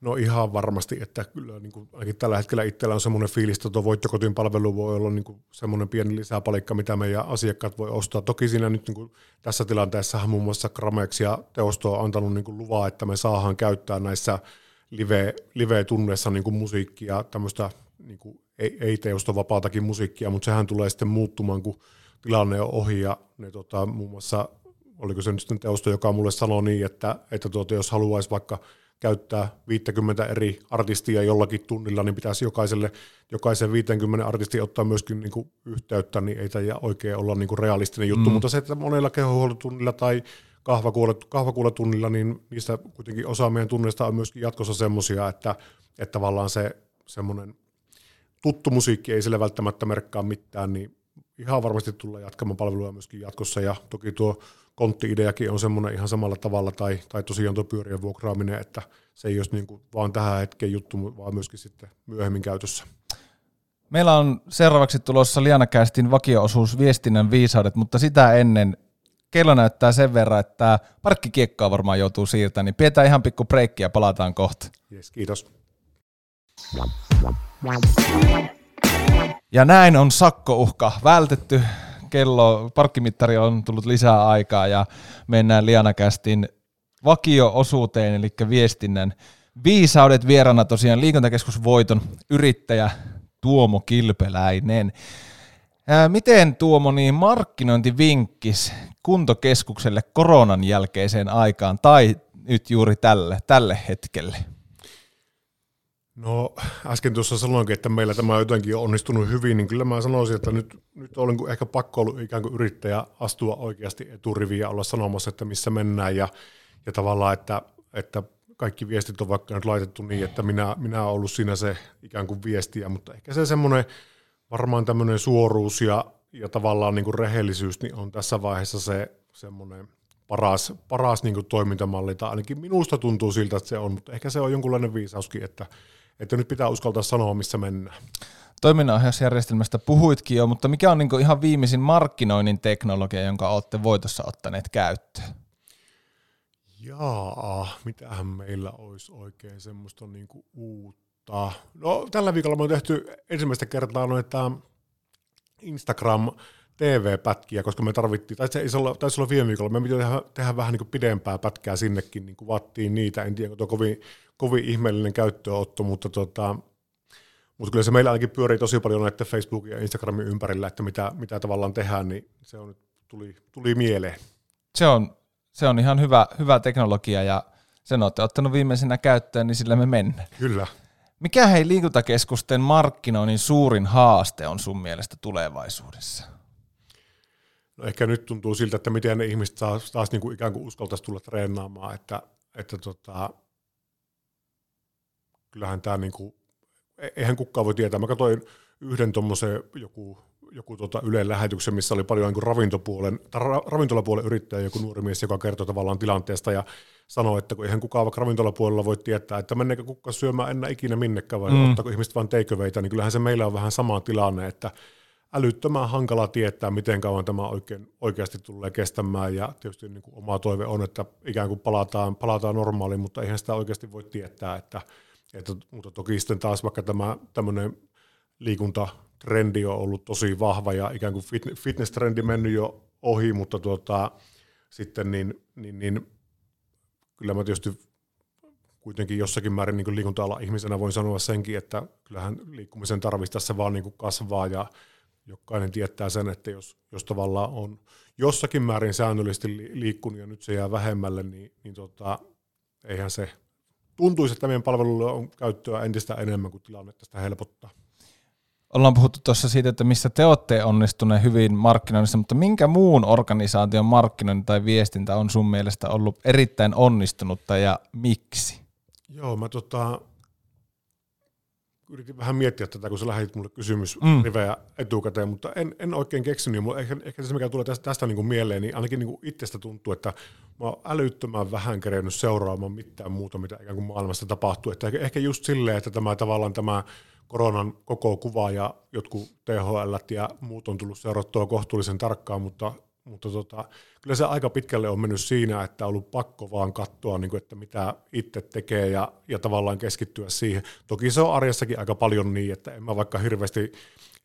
No 0.00 0.14
ihan 0.14 0.52
varmasti, 0.52 0.98
että 1.02 1.24
kyllä 1.24 1.60
niin 1.60 1.72
kuin, 1.72 1.88
ainakin 1.92 2.16
tällä 2.16 2.36
hetkellä 2.36 2.62
itsellä 2.62 2.94
on 2.94 3.00
semmoinen 3.00 3.28
fiilis, 3.28 3.56
että 3.56 3.70
tuo 3.70 3.84
voittokotin 3.84 4.34
palvelu 4.34 4.76
voi 4.76 4.96
olla 4.96 5.10
niin 5.10 5.24
kuin 5.24 5.42
semmoinen 5.52 5.88
pieni 5.88 6.16
lisäpalikka, 6.16 6.74
mitä 6.74 6.96
meidän 6.96 7.26
asiakkaat 7.26 7.78
voi 7.78 7.90
ostaa. 7.90 8.22
Toki 8.22 8.48
siinä 8.48 8.70
nyt 8.70 8.88
niin 8.88 8.94
kuin, 8.94 9.12
tässä 9.42 9.64
tilanteessa 9.64 10.26
muun 10.26 10.42
muassa 10.44 10.68
Gramex 10.68 11.20
ja 11.20 11.38
Teosto 11.52 11.92
on 11.92 12.04
antanut 12.04 12.34
niin 12.34 12.44
kuin 12.44 12.58
luvaa, 12.58 12.86
että 12.86 13.06
me 13.06 13.16
saadaan 13.16 13.56
käyttää 13.56 14.00
näissä 14.00 14.38
live, 14.90 15.34
live-tunneissa 15.54 16.30
niin 16.30 16.44
kuin 16.44 16.54
musiikkia, 16.54 17.24
tämmöistä 17.30 17.70
niin 17.98 18.18
kuin, 18.18 18.40
ei, 18.58 18.78
ei 18.80 18.96
Teosto 18.96 19.34
vapaatakin 19.34 19.82
musiikkia, 19.82 20.30
mutta 20.30 20.44
sehän 20.44 20.66
tulee 20.66 20.90
sitten 20.90 21.08
muuttumaan, 21.08 21.62
kun 21.62 21.78
tilanne 22.22 22.60
on 22.60 22.70
ohi 22.72 23.00
ja 23.00 23.16
ne 23.38 23.50
tota, 23.50 23.86
muun 23.86 24.10
muassa 24.10 24.48
oliko 25.00 25.22
se 25.22 25.32
nyt 25.32 25.40
sitten 25.40 25.60
teosto, 25.60 25.90
joka 25.90 26.12
mulle 26.12 26.30
sanoi 26.30 26.62
niin, 26.62 26.86
että, 26.86 27.16
että 27.30 27.48
tuota, 27.48 27.74
jos 27.74 27.90
haluaisi 27.90 28.30
vaikka 28.30 28.58
käyttää 29.00 29.48
50 29.68 30.24
eri 30.24 30.58
artistia 30.70 31.22
jollakin 31.22 31.60
tunnilla, 31.66 32.02
niin 32.02 32.14
pitäisi 32.14 32.44
jokaiselle, 32.44 32.92
jokaisen 33.32 33.72
50 33.72 34.26
artistin 34.26 34.62
ottaa 34.62 34.84
myöskin 34.84 35.20
niin 35.20 35.30
kuin 35.30 35.52
yhteyttä, 35.66 36.20
niin 36.20 36.38
ei 36.38 36.48
tämä 36.48 36.64
oikein 36.82 37.16
olla 37.16 37.34
niin 37.34 37.48
kuin 37.48 37.58
realistinen 37.58 38.08
juttu, 38.08 38.30
mm. 38.30 38.32
mutta 38.32 38.48
se, 38.48 38.58
että 38.58 38.74
monella 38.74 39.10
kehohuoltotunnilla 39.10 39.92
tai 39.92 40.22
kahvakuuletunnilla, 41.28 42.10
niin 42.10 42.42
niistä 42.50 42.78
kuitenkin 42.94 43.26
osa 43.26 43.50
meidän 43.50 43.68
tunneista 43.68 44.06
on 44.06 44.14
myöskin 44.14 44.42
jatkossa 44.42 44.74
semmoisia, 44.74 45.28
että, 45.28 45.54
että 45.98 46.12
tavallaan 46.12 46.50
se 46.50 46.76
semmoinen 47.06 47.54
tuttu 48.42 48.70
musiikki 48.70 49.12
ei 49.12 49.22
sille 49.22 49.40
välttämättä 49.40 49.86
merkkaa 49.86 50.22
mitään, 50.22 50.72
niin 50.72 50.96
ihan 51.38 51.62
varmasti 51.62 51.92
tullaan 51.92 52.22
jatkamaan 52.22 52.56
palvelua 52.56 52.92
myöskin 52.92 53.20
jatkossa, 53.20 53.60
ja 53.60 53.76
toki 53.90 54.12
tuo 54.12 54.42
kontti-ideakin 54.74 55.50
on 55.50 55.60
semmoinen 55.60 55.94
ihan 55.94 56.08
samalla 56.08 56.36
tavalla, 56.36 56.72
tai, 56.72 56.98
tai 57.08 57.22
tosiaan 57.22 57.54
tuo 57.54 57.64
pyörien 57.64 58.02
vuokraaminen, 58.02 58.60
että 58.60 58.82
se 59.14 59.28
ei 59.28 59.38
olisi 59.38 59.52
niin 59.52 59.66
kuin 59.66 59.82
vaan 59.94 60.12
tähän 60.12 60.38
hetkeen 60.38 60.72
juttu, 60.72 61.16
vaan 61.16 61.34
myöskin 61.34 61.58
sitten 61.58 61.88
myöhemmin 62.06 62.42
käytössä. 62.42 62.84
Meillä 63.90 64.16
on 64.16 64.40
seuraavaksi 64.48 64.98
tulossa 64.98 65.44
Lianakästin 65.44 66.10
vakio-osuus 66.10 66.78
viestinnän 66.78 67.30
viisaudet, 67.30 67.76
mutta 67.76 67.98
sitä 67.98 68.34
ennen 68.34 68.76
kello 69.30 69.54
näyttää 69.54 69.92
sen 69.92 70.14
verran, 70.14 70.40
että 70.40 70.78
parkkikiekkaa 71.02 71.70
varmaan 71.70 71.98
joutuu 71.98 72.26
siirtämään, 72.26 72.64
niin 72.64 72.74
pidetään 72.74 73.06
ihan 73.06 73.22
pikku 73.22 73.44
breikki 73.44 73.82
ja 73.82 73.90
palataan 73.90 74.34
kohta. 74.34 74.70
Yes, 74.92 75.10
kiitos. 75.10 75.46
Ja 79.52 79.64
näin 79.64 79.96
on 79.96 80.10
sakkouhka 80.10 80.92
vältetty 81.04 81.60
kello, 82.10 82.70
parkkimittari 82.74 83.36
on 83.36 83.64
tullut 83.64 83.86
lisää 83.86 84.28
aikaa 84.28 84.66
ja 84.66 84.86
mennään 85.26 85.66
Lianakästin 85.66 86.48
vakio-osuuteen, 87.04 88.14
eli 88.14 88.28
viestinnän 88.48 89.12
viisaudet 89.64 90.26
vierana 90.26 90.64
tosiaan 90.64 91.00
liikuntakeskus 91.00 91.64
Voiton 91.64 92.00
yrittäjä 92.30 92.90
Tuomo 93.40 93.80
Kilpeläinen. 93.80 94.92
Ää, 95.88 96.08
miten 96.08 96.56
Tuomo 96.56 96.92
niin 96.92 97.14
markkinointivinkkis 97.14 98.72
kuntokeskukselle 99.02 100.00
koronan 100.12 100.64
jälkeiseen 100.64 101.28
aikaan 101.28 101.78
tai 101.82 102.16
nyt 102.48 102.70
juuri 102.70 102.96
tälle, 102.96 103.38
tälle 103.46 103.78
hetkelle? 103.88 104.36
No 106.20 106.54
äsken 106.86 107.14
tuossa 107.14 107.38
sanoinkin, 107.38 107.74
että 107.74 107.88
meillä 107.88 108.14
tämä 108.14 108.32
on 108.34 108.38
jotenkin 108.38 108.76
onnistunut 108.76 109.28
hyvin, 109.28 109.56
niin 109.56 109.68
kyllä 109.68 109.84
mä 109.84 110.00
sanoisin, 110.00 110.36
että 110.36 110.52
nyt, 110.52 110.78
nyt 110.94 111.18
olen 111.18 111.36
ehkä 111.48 111.66
pakko 111.66 112.00
ollut 112.00 112.20
ikään 112.20 112.42
kuin 112.42 112.54
yrittäjä 112.54 113.04
astua 113.20 113.56
oikeasti 113.56 114.08
eturiviin 114.10 114.60
ja 114.60 114.68
olla 114.68 114.84
sanomassa, 114.84 115.28
että 115.28 115.44
missä 115.44 115.70
mennään 115.70 116.16
ja, 116.16 116.28
ja 116.86 116.92
tavallaan, 116.92 117.32
että, 117.32 117.62
että 117.92 118.22
kaikki 118.56 118.88
viestit 118.88 119.20
on 119.20 119.28
vaikka 119.28 119.54
nyt 119.54 119.64
laitettu 119.64 120.02
niin, 120.02 120.24
että 120.24 120.42
minä, 120.42 120.76
minä 120.78 121.02
olen 121.02 121.14
ollut 121.14 121.30
siinä 121.30 121.56
se 121.56 121.76
ikään 122.02 122.26
kuin 122.26 122.42
viestiä, 122.42 122.88
mutta 122.88 123.14
ehkä 123.14 123.34
se 123.34 123.46
semmoinen 123.46 123.84
varmaan 124.50 124.84
tämmöinen 124.84 125.18
suoruus 125.18 125.80
ja, 125.80 126.04
ja 126.32 126.48
tavallaan 126.48 126.94
niin 126.94 127.04
kuin 127.04 127.14
rehellisyys 127.14 127.82
niin 127.82 127.94
on 127.94 128.12
tässä 128.12 128.42
vaiheessa 128.42 128.80
se 128.80 129.10
semmoinen 129.32 129.88
paras, 130.26 130.72
paras 130.88 131.22
niin 131.22 131.34
kuin 131.34 131.46
toimintamalli, 131.46 132.14
tai 132.14 132.30
ainakin 132.30 132.58
minusta 132.58 132.98
tuntuu 132.98 133.32
siltä, 133.32 133.56
että 133.56 133.68
se 133.68 133.78
on, 133.78 133.92
mutta 133.92 134.12
ehkä 134.12 134.30
se 134.30 134.40
on 134.40 134.52
jonkunlainen 134.52 134.94
viisauskin, 134.94 135.42
että 135.42 135.66
että 136.20 136.36
nyt 136.36 136.48
pitää 136.48 136.68
uskaltaa 136.68 137.02
sanoa, 137.02 137.34
missä 137.34 137.58
mennään. 137.58 137.96
Toiminnanohjausjärjestelmästä 138.60 139.78
puhuitkin 139.78 140.36
jo, 140.36 140.46
mutta 140.46 140.68
mikä 140.68 140.90
on 140.90 140.98
niin 140.98 141.20
ihan 141.20 141.40
viimeisin 141.40 141.80
markkinoinnin 141.80 142.60
teknologia, 142.60 143.22
jonka 143.22 143.48
olette 143.48 143.82
voitossa 143.82 144.24
ottaneet 144.26 144.68
käyttöön? 144.68 145.28
Jaa, 146.80 147.68
mitähän 147.84 148.26
meillä 148.26 148.70
olisi 148.70 149.12
oikein 149.12 149.60
semmoista 149.60 150.06
niin 150.06 150.28
kuin 150.28 150.44
uutta. 150.54 151.52
No, 151.74 152.06
tällä 152.10 152.34
viikolla 152.34 152.56
me 152.56 152.62
on 152.62 152.68
tehty 152.68 153.06
ensimmäistä 153.30 153.66
kertaa 153.66 154.06
noita 154.06 154.50
Instagram 155.62 156.30
TV-pätkiä, 156.80 157.62
koska 157.62 157.82
me 157.82 157.92
tarvittiin, 157.92 158.38
tai 158.38 158.48
se 158.68 158.76
olla, 158.76 158.94
taisi 158.94 159.20
olla 159.20 159.28
viime 159.28 159.48
viikolla, 159.48 159.70
me 159.70 159.80
piti 159.80 159.94
tehdä, 159.94 160.22
tehdä 160.34 160.56
vähän 160.56 160.72
niin 160.72 160.78
kuin 160.78 160.88
pidempää 160.88 161.38
pätkää 161.38 161.76
sinnekin, 161.76 162.26
niin 162.26 162.36
kuvattiin 162.36 162.94
niitä, 162.94 163.22
en 163.22 163.34
tiedä, 163.34 163.52
onko 163.52 163.66
kovin 163.66 164.00
kovin 164.40 164.64
ihmeellinen 164.64 165.12
käyttöotto, 165.12 165.82
mutta, 165.82 166.08
tota, 166.08 166.54
mutta 167.58 167.72
kyllä 167.72 167.82
se 167.82 167.90
meillä 167.90 168.10
ainakin 168.10 168.30
pyörii 168.30 168.58
tosi 168.58 168.80
paljon 168.80 169.02
näiden 169.02 169.26
Facebookin 169.26 169.72
ja 169.72 169.80
Instagramin 169.80 170.26
ympärillä, 170.26 170.66
että 170.66 170.82
mitä, 170.82 171.12
mitä 171.14 171.40
tavallaan 171.40 171.74
tehdään, 171.74 172.08
niin 172.08 172.28
se 172.42 172.58
on, 172.58 172.76
tuli, 173.08 173.36
tuli 173.52 173.74
mieleen. 173.74 174.16
Se 174.74 174.86
on, 174.86 175.16
se 175.52 175.68
on 175.68 175.78
ihan 175.78 176.00
hyvä, 176.00 176.26
hyvä 176.38 176.60
teknologia 176.60 177.22
ja 177.22 177.44
sen 177.82 178.02
olette 178.02 178.22
ottanut 178.22 178.52
viimeisenä 178.52 178.98
käyttöön, 178.98 179.46
niin 179.46 179.54
sillä 179.54 179.76
me 179.76 179.86
mennään. 179.86 180.28
Kyllä. 180.38 180.66
Mikä 181.20 181.46
hei 181.46 181.68
liikuntakeskusten 181.68 182.60
markkinoinnin 182.60 183.38
suurin 183.38 183.86
haaste 183.86 184.48
on 184.48 184.58
sun 184.58 184.82
mielestä 184.82 185.16
tulevaisuudessa? 185.20 186.39
No 187.80 187.86
ehkä 187.86 188.06
nyt 188.06 188.26
tuntuu 188.26 188.54
siltä, 188.54 188.76
että 188.76 188.90
miten 188.90 189.18
ne 189.18 189.26
ihmiset 189.26 189.54
taas, 189.54 189.92
taas 189.92 190.12
niin 190.12 190.20
kuin 190.20 190.34
ikään 190.34 190.52
kuin 190.52 190.66
uskaltaisi 190.66 191.04
tulla 191.04 191.20
treenaamaan, 191.20 191.94
että, 191.94 192.22
että 192.54 192.78
tota, 192.78 193.30
kyllähän 195.50 195.80
tämä 195.80 195.96
niin 195.96 196.12
kuin, 196.12 196.34
e-, 196.98 197.08
eihän 197.16 197.36
kukaan 197.36 197.64
voi 197.64 197.74
tietää. 197.74 198.00
Mä 198.00 198.06
katsoin 198.06 198.42
yhden 198.80 199.12
tuommoisen 199.12 199.62
joku, 199.74 200.18
joku 200.52 200.76
tota 200.76 201.00
Ylen 201.04 201.28
lähetyksen, 201.28 201.74
missä 201.74 201.94
oli 201.94 202.04
paljon 202.04 202.32
niin 202.32 202.42
ravintopuolen, 202.42 203.20
tai 203.30 203.40
ravintolapuolen 203.66 204.26
yrittäjä, 204.26 204.62
joku 204.62 204.78
nuori 204.78 205.02
mies, 205.02 205.22
joka 205.22 205.38
kertoi 205.38 205.66
tavallaan 205.66 205.98
tilanteesta 205.98 206.52
ja 206.52 206.64
sanoi, 207.08 207.38
että 207.38 207.54
kun 207.54 207.64
eihän 207.64 207.80
kukaan 207.80 208.04
vaikka 208.04 208.20
ravintolapuolella 208.20 208.84
voi 208.84 208.96
tietää, 208.96 209.38
että 209.38 209.54
menneekö 209.54 209.84
kukaan 209.84 210.14
syömään 210.14 210.50
enää 210.50 210.70
ikinä 210.70 210.96
minnekään 210.96 211.42
vai 211.42 211.50
mm. 211.50 211.70
ottaako 211.70 211.90
ihmiset 211.90 212.14
vain 212.14 212.28
teiköveitä, 212.28 212.82
niin 212.82 212.90
kyllähän 212.90 213.12
se 213.12 213.18
meillä 213.18 213.46
on 213.46 213.52
vähän 213.52 213.72
sama 213.72 214.00
tilanne, 214.00 214.46
että 214.46 214.70
älyttömän 215.32 215.88
hankala 215.88 216.28
tietää, 216.28 216.70
miten 216.70 217.00
kauan 217.00 217.24
tämä 217.24 217.48
oikein, 217.48 217.92
oikeasti 218.00 218.38
tulee 218.38 218.70
kestämään. 218.70 219.34
Ja 219.34 219.52
tietysti 219.60 219.88
niin 219.88 220.02
kuin 220.02 220.14
oma 220.14 220.38
toive 220.38 220.66
on, 220.66 220.82
että 220.82 221.04
ikään 221.26 221.48
kuin 221.48 221.60
palataan, 221.60 222.16
palataan 222.16 222.54
normaaliin, 222.54 223.00
mutta 223.00 223.22
eihän 223.22 223.38
sitä 223.38 223.54
oikeasti 223.54 223.92
voi 223.92 224.04
tietää, 224.04 224.56
että, 224.56 224.82
että 225.34 225.52
mutta 225.70 225.90
toki 225.90 226.20
sitten 226.20 226.38
taas 226.38 226.62
vaikka 226.62 226.82
tämä 226.82 227.16
tämmöinen 227.32 227.76
liikuntatrendi 228.38 229.64
on 229.64 229.76
ollut 229.76 230.04
tosi 230.04 230.38
vahva 230.38 230.72
ja 230.72 230.90
ikään 230.90 231.12
kuin 231.12 231.24
fitness-trendi 231.54 232.22
mennyt 232.22 232.52
jo 232.52 232.90
ohi, 233.02 233.32
mutta 233.32 233.58
tuota, 233.58 234.10
sitten 234.70 235.10
niin, 235.10 235.46
niin, 235.54 235.78
niin 235.78 236.06
kyllä 237.16 237.34
mä 237.34 237.44
tietysti 237.44 237.90
kuitenkin 238.80 239.18
jossakin 239.18 239.52
määrin 239.52 239.76
niin 239.76 239.96
liikunta 239.96 240.22
ihmisenä 240.40 240.78
voin 240.78 240.92
sanoa 240.92 241.18
senkin, 241.18 241.56
että 241.56 241.82
kyllähän 242.04 242.36
liikkumisen 242.50 243.00
tarvitsisi 243.00 243.32
tässä 243.32 243.56
vaan 243.56 243.72
niin 243.72 243.92
kasvaa 243.96 244.46
ja 244.46 244.66
jokainen 245.26 245.72
tietää 245.72 246.08
sen, 246.08 246.28
että 246.28 246.50
jos, 246.50 246.76
jos 246.92 247.04
tavallaan 247.04 247.50
on 247.50 247.78
jossakin 248.18 248.62
määrin 248.62 248.94
säännöllisesti 248.94 249.70
liikkunut 249.80 250.18
ja 250.20 250.26
nyt 250.26 250.42
se 250.42 250.54
jää 250.54 250.70
vähemmälle, 250.70 251.22
niin, 251.22 251.52
niin 251.64 251.74
tota, 251.74 252.18
eihän 252.84 253.10
se 253.10 253.28
tuntuisi, 253.96 254.32
että 254.32 254.46
meidän 254.46 254.62
palveluille 254.62 255.12
on 255.12 255.30
käyttöä 255.30 255.82
entistä 255.82 256.14
enemmän, 256.14 256.50
kuin 256.50 256.62
tilanne 256.62 256.92
tästä 256.92 257.20
helpottaa. 257.20 257.70
Ollaan 258.74 258.94
puhuttu 258.94 259.20
tuossa 259.24 259.48
siitä, 259.48 259.68
että 259.68 259.84
missä 259.84 260.10
te 260.10 260.24
olette 260.24 260.64
onnistuneet 260.64 261.22
hyvin 261.22 261.54
markkinoinnissa, 261.54 262.18
mutta 262.18 262.34
minkä 262.34 262.66
muun 262.66 263.04
organisaation 263.04 263.84
markkinointi 263.84 264.46
tai 264.46 264.64
viestintä 264.64 265.16
on 265.16 265.30
sun 265.30 265.50
mielestä 265.50 265.88
ollut 265.88 266.18
erittäin 266.24 266.74
onnistunutta 266.74 267.56
ja 267.56 267.80
miksi? 267.92 268.60
Joo, 269.08 269.36
mä 269.36 269.48
tota, 269.48 270.00
yritin 271.90 272.16
vähän 272.16 272.36
miettiä 272.36 272.66
tätä, 272.66 272.88
kun 272.88 272.98
sä 272.98 273.06
lähdit 273.06 273.36
mulle 273.36 273.48
kysymys 273.48 273.98
mm. 274.00 274.22
rivejä 274.22 274.56
etukäteen, 274.78 275.28
mutta 275.28 275.52
en, 275.56 275.76
en 275.78 275.94
oikein 275.94 276.22
keksinyt. 276.22 276.62
Mulla 276.62 276.78
ehkä, 276.78 276.96
ehkä 277.02 277.22
se, 277.22 277.34
mikä 277.34 277.48
tulee 277.48 277.64
tästä, 277.64 277.82
tästä 277.82 278.06
niin 278.06 278.16
kuin 278.16 278.26
mieleen, 278.26 278.62
niin 278.62 278.74
ainakin 278.76 278.98
niin 278.98 279.06
kuin 279.06 279.18
itsestä 279.22 279.58
tuntuu, 279.58 279.92
että 279.92 280.12
mä 280.60 280.66
oon 280.66 280.80
älyttömän 280.84 281.50
vähän 281.50 281.80
kerennyt 281.80 282.14
seuraamaan 282.14 282.72
mitään 282.72 283.12
muuta, 283.12 283.38
mitä 283.38 283.58
ikään 283.62 283.76
kuin 283.76 283.86
maailmassa 283.86 284.26
tapahtuu. 284.26 284.72
Että 284.72 284.86
ehkä, 284.86 284.98
ehkä 284.98 285.20
just 285.20 285.44
silleen, 285.44 285.76
että 285.76 285.90
tämä 285.90 286.16
tavallaan 286.16 286.52
tämä 286.52 286.84
koronan 287.28 287.72
koko 287.84 288.16
kuva 288.16 288.50
ja 288.50 288.74
jotkut 288.92 289.34
THL 289.44 289.94
ja 290.10 290.28
muut 290.40 290.68
on 290.68 290.78
tullut 290.78 290.98
seurattua 290.98 291.46
kohtuullisen 291.46 291.98
tarkkaan, 291.98 292.42
mutta 292.42 292.72
mutta 293.10 293.30
tota, 293.30 293.64
kyllä 294.02 294.16
se 294.16 294.24
aika 294.24 294.50
pitkälle 294.50 294.88
on 294.88 295.00
mennyt 295.00 295.20
siinä, 295.20 295.64
että 295.64 295.84
on 295.84 295.88
ollut 295.88 296.10
pakko 296.10 296.50
vaan 296.50 296.72
katsoa, 296.72 297.18
niin 297.18 297.30
kuin, 297.30 297.38
että 297.38 297.56
mitä 297.56 297.94
itse 298.12 298.42
tekee 298.42 298.88
ja, 298.88 299.12
ja 299.28 299.38
tavallaan 299.38 299.78
keskittyä 299.78 300.28
siihen. 300.28 300.62
Toki 300.86 301.10
se 301.10 301.20
on 301.20 301.34
arjessakin 301.34 301.78
aika 301.78 301.94
paljon 301.94 302.34
niin, 302.34 302.52
että 302.52 302.74
en 302.74 302.82
mä 302.82 302.96
vaikka 302.96 303.18
hirveästi 303.18 303.72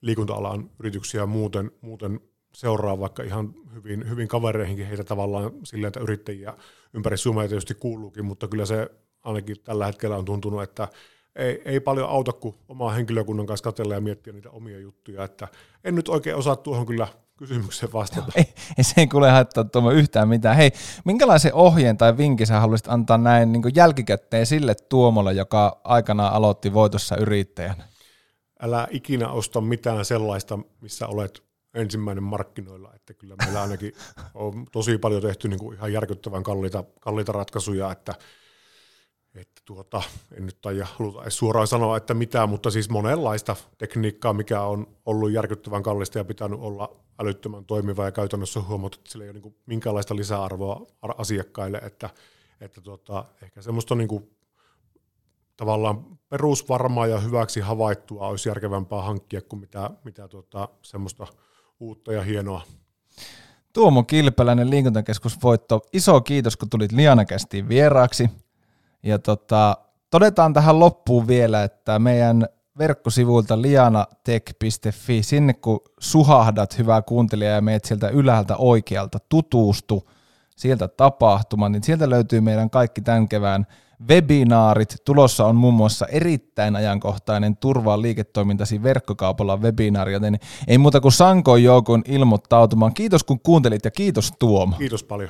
liikunta-alan 0.02 0.70
yrityksiä 0.80 1.26
muuten, 1.26 1.72
muuten 1.82 2.20
seuraa 2.54 3.00
vaikka 3.00 3.24
ihan 3.24 3.54
hyvin, 3.74 4.10
hyvin 4.10 4.28
kavereihinkin 4.28 4.88
heitä 4.88 5.04
tavallaan 5.04 5.52
silleen, 5.64 5.88
että 5.88 6.00
yrittäjiä 6.00 6.54
ympäri 6.94 7.18
Suomea 7.18 7.48
tietysti 7.48 7.74
kuuluukin, 7.76 8.26
mutta 8.26 8.48
kyllä 8.48 8.66
se 8.66 8.90
ainakin 9.24 9.56
tällä 9.64 9.86
hetkellä 9.86 10.18
on 10.18 10.26
tuntunut, 10.26 10.64
että 10.64 10.88
ei, 11.36 11.62
ei 11.66 11.80
paljon 11.80 12.10
auta 12.10 12.34
kuin 12.34 12.56
omaa 12.68 12.92
henkilökunnan 12.92 13.46
kanssa 13.46 13.64
katsella 13.64 13.94
ja 13.94 14.02
miettiä 14.02 14.34
niitä 14.34 14.50
omia 14.50 14.80
juttuja, 14.80 15.24
että 15.24 15.48
en 15.84 15.96
nyt 15.96 16.10
oikein 16.10 16.36
osaa 16.36 16.56
tuohon 16.56 16.86
kyllä 16.86 17.08
kysymykseen 17.38 17.94
vastata. 17.94 18.32
ei, 18.36 18.54
ei 18.78 18.84
se 18.84 18.94
ei 18.98 19.08
kuule 19.08 19.32
haittaa 19.32 19.64
tuolla 19.64 19.92
yhtään 19.92 20.30
mitään. 20.30 20.56
Hei, 20.56 20.72
minkälaisen 21.06 21.54
ohjeen 21.54 21.98
tai 21.98 22.18
vinkin 22.18 22.48
sä 22.48 22.60
haluaisit 22.60 22.88
antaa 22.88 23.18
näin 23.18 23.52
niin 23.52 23.64
jälkikäteen 23.76 24.46
sille 24.46 24.76
Tuomolle, 24.76 25.34
joka 25.34 25.82
aikanaan 25.84 26.34
aloitti 26.34 26.74
voitossa 26.74 27.18
yrittäjänä? 27.18 27.84
Älä 28.62 28.88
ikinä 28.92 29.30
osta 29.30 29.62
mitään 29.62 30.06
sellaista, 30.06 30.60
missä 30.82 31.08
olet 31.08 31.44
ensimmäinen 31.74 32.24
markkinoilla, 32.24 32.92
että 32.96 33.14
kyllä 33.14 33.36
meillä 33.44 33.62
ainakin 33.62 33.94
on 34.34 34.66
tosi 34.72 34.98
paljon 34.98 35.22
tehty 35.22 35.48
niin 35.48 35.60
kuin 35.60 35.78
ihan 35.78 35.94
järkyttävän 35.94 36.44
kalliita, 36.44 36.84
kalliita 37.00 37.32
ratkaisuja, 37.32 37.92
että 37.92 38.14
että 39.36 39.62
tuota, 39.66 40.02
en 40.38 40.46
nyt 40.46 40.62
taida 40.62 40.88
haluta 40.94 41.22
edes 41.22 41.38
suoraan 41.38 41.68
sanoa, 41.68 41.98
että 41.98 42.14
mitä, 42.14 42.48
mutta 42.48 42.72
siis 42.72 42.90
monenlaista 42.90 43.56
tekniikkaa, 43.78 44.34
mikä 44.34 44.62
on 44.62 44.88
ollut 45.06 45.32
järkyttävän 45.32 45.84
kallista 45.84 46.18
ja 46.18 46.26
pitänyt 46.26 46.60
olla 46.60 46.96
älyttömän 47.20 47.66
toimiva 47.66 48.06
ja 48.06 48.12
käytännössä 48.12 48.62
huomattu, 48.62 48.98
että 49.00 49.12
sillä 49.12 49.26
ei 49.26 49.30
ole 49.30 49.40
niin 49.40 49.56
minkäänlaista 49.66 50.16
lisäarvoa 50.16 50.88
asiakkaille, 51.18 51.78
että, 51.78 52.10
että 52.62 52.82
tuota, 52.82 53.26
ehkä 53.42 53.62
semmoista 53.62 53.96
niin 53.96 54.08
kuin, 54.08 54.36
tavallaan 55.58 56.06
perusvarmaa 56.30 57.08
ja 57.08 57.20
hyväksi 57.20 57.60
havaittua 57.60 58.28
olisi 58.28 58.50
järkevämpää 58.50 59.02
hankkia 59.02 59.42
kuin 59.42 59.60
mitä, 59.60 59.90
mitä 60.04 60.28
tuota, 60.28 60.70
semmoista 60.82 61.28
uutta 61.80 62.14
ja 62.14 62.22
hienoa. 62.22 62.62
Tuomo 63.74 64.04
Kilpeläinen 64.04 64.70
liikuntakeskusvoitto. 64.70 65.82
Iso 65.94 66.22
kiitos, 66.22 66.58
kun 66.58 66.70
tulit 66.70 66.92
Lianakästiin 66.92 67.70
vieraaksi. 67.70 68.30
Ja 69.06 69.20
tota, 69.20 69.78
todetaan 70.10 70.54
tähän 70.54 70.80
loppuun 70.80 71.28
vielä, 71.28 71.64
että 71.64 72.00
meidän 72.00 72.48
verkkosivuilta 72.78 73.62
lianatech.fi, 73.62 75.24
sinne 75.24 75.54
kun 75.54 75.80
suhahdat, 76.00 76.78
hyvää 76.78 77.02
kuuntelija, 77.02 77.52
ja 77.52 77.62
meet 77.62 77.86
sieltä 77.86 78.10
ylhäältä 78.10 78.56
oikealta, 78.58 79.20
tutustu 79.30 80.10
sieltä 80.56 80.88
tapahtumaan, 80.88 81.72
niin 81.72 81.84
sieltä 81.84 82.10
löytyy 82.10 82.42
meidän 82.42 82.70
kaikki 82.70 83.02
tämän 83.02 83.28
kevään 83.28 83.68
webinaarit. 84.10 84.96
Tulossa 85.06 85.46
on 85.46 85.56
muun 85.56 85.74
muassa 85.74 86.06
erittäin 86.06 86.76
ajankohtainen 86.76 87.58
turvaa 87.58 88.02
liiketoimintasi 88.02 88.84
verkkokaupalla 88.84 89.58
webinaari, 89.58 90.14
joten 90.14 90.40
ei 90.68 90.78
muuta 90.78 91.02
kuin 91.02 91.12
sankoin 91.12 91.64
joukon 91.64 92.02
ilmoittautumaan. 92.08 92.94
Kiitos 92.94 93.24
kun 93.24 93.40
kuuntelit 93.40 93.86
ja 93.86 93.92
kiitos 93.92 94.34
Tuomo. 94.40 94.76
Kiitos 94.78 95.04
paljon. 95.04 95.30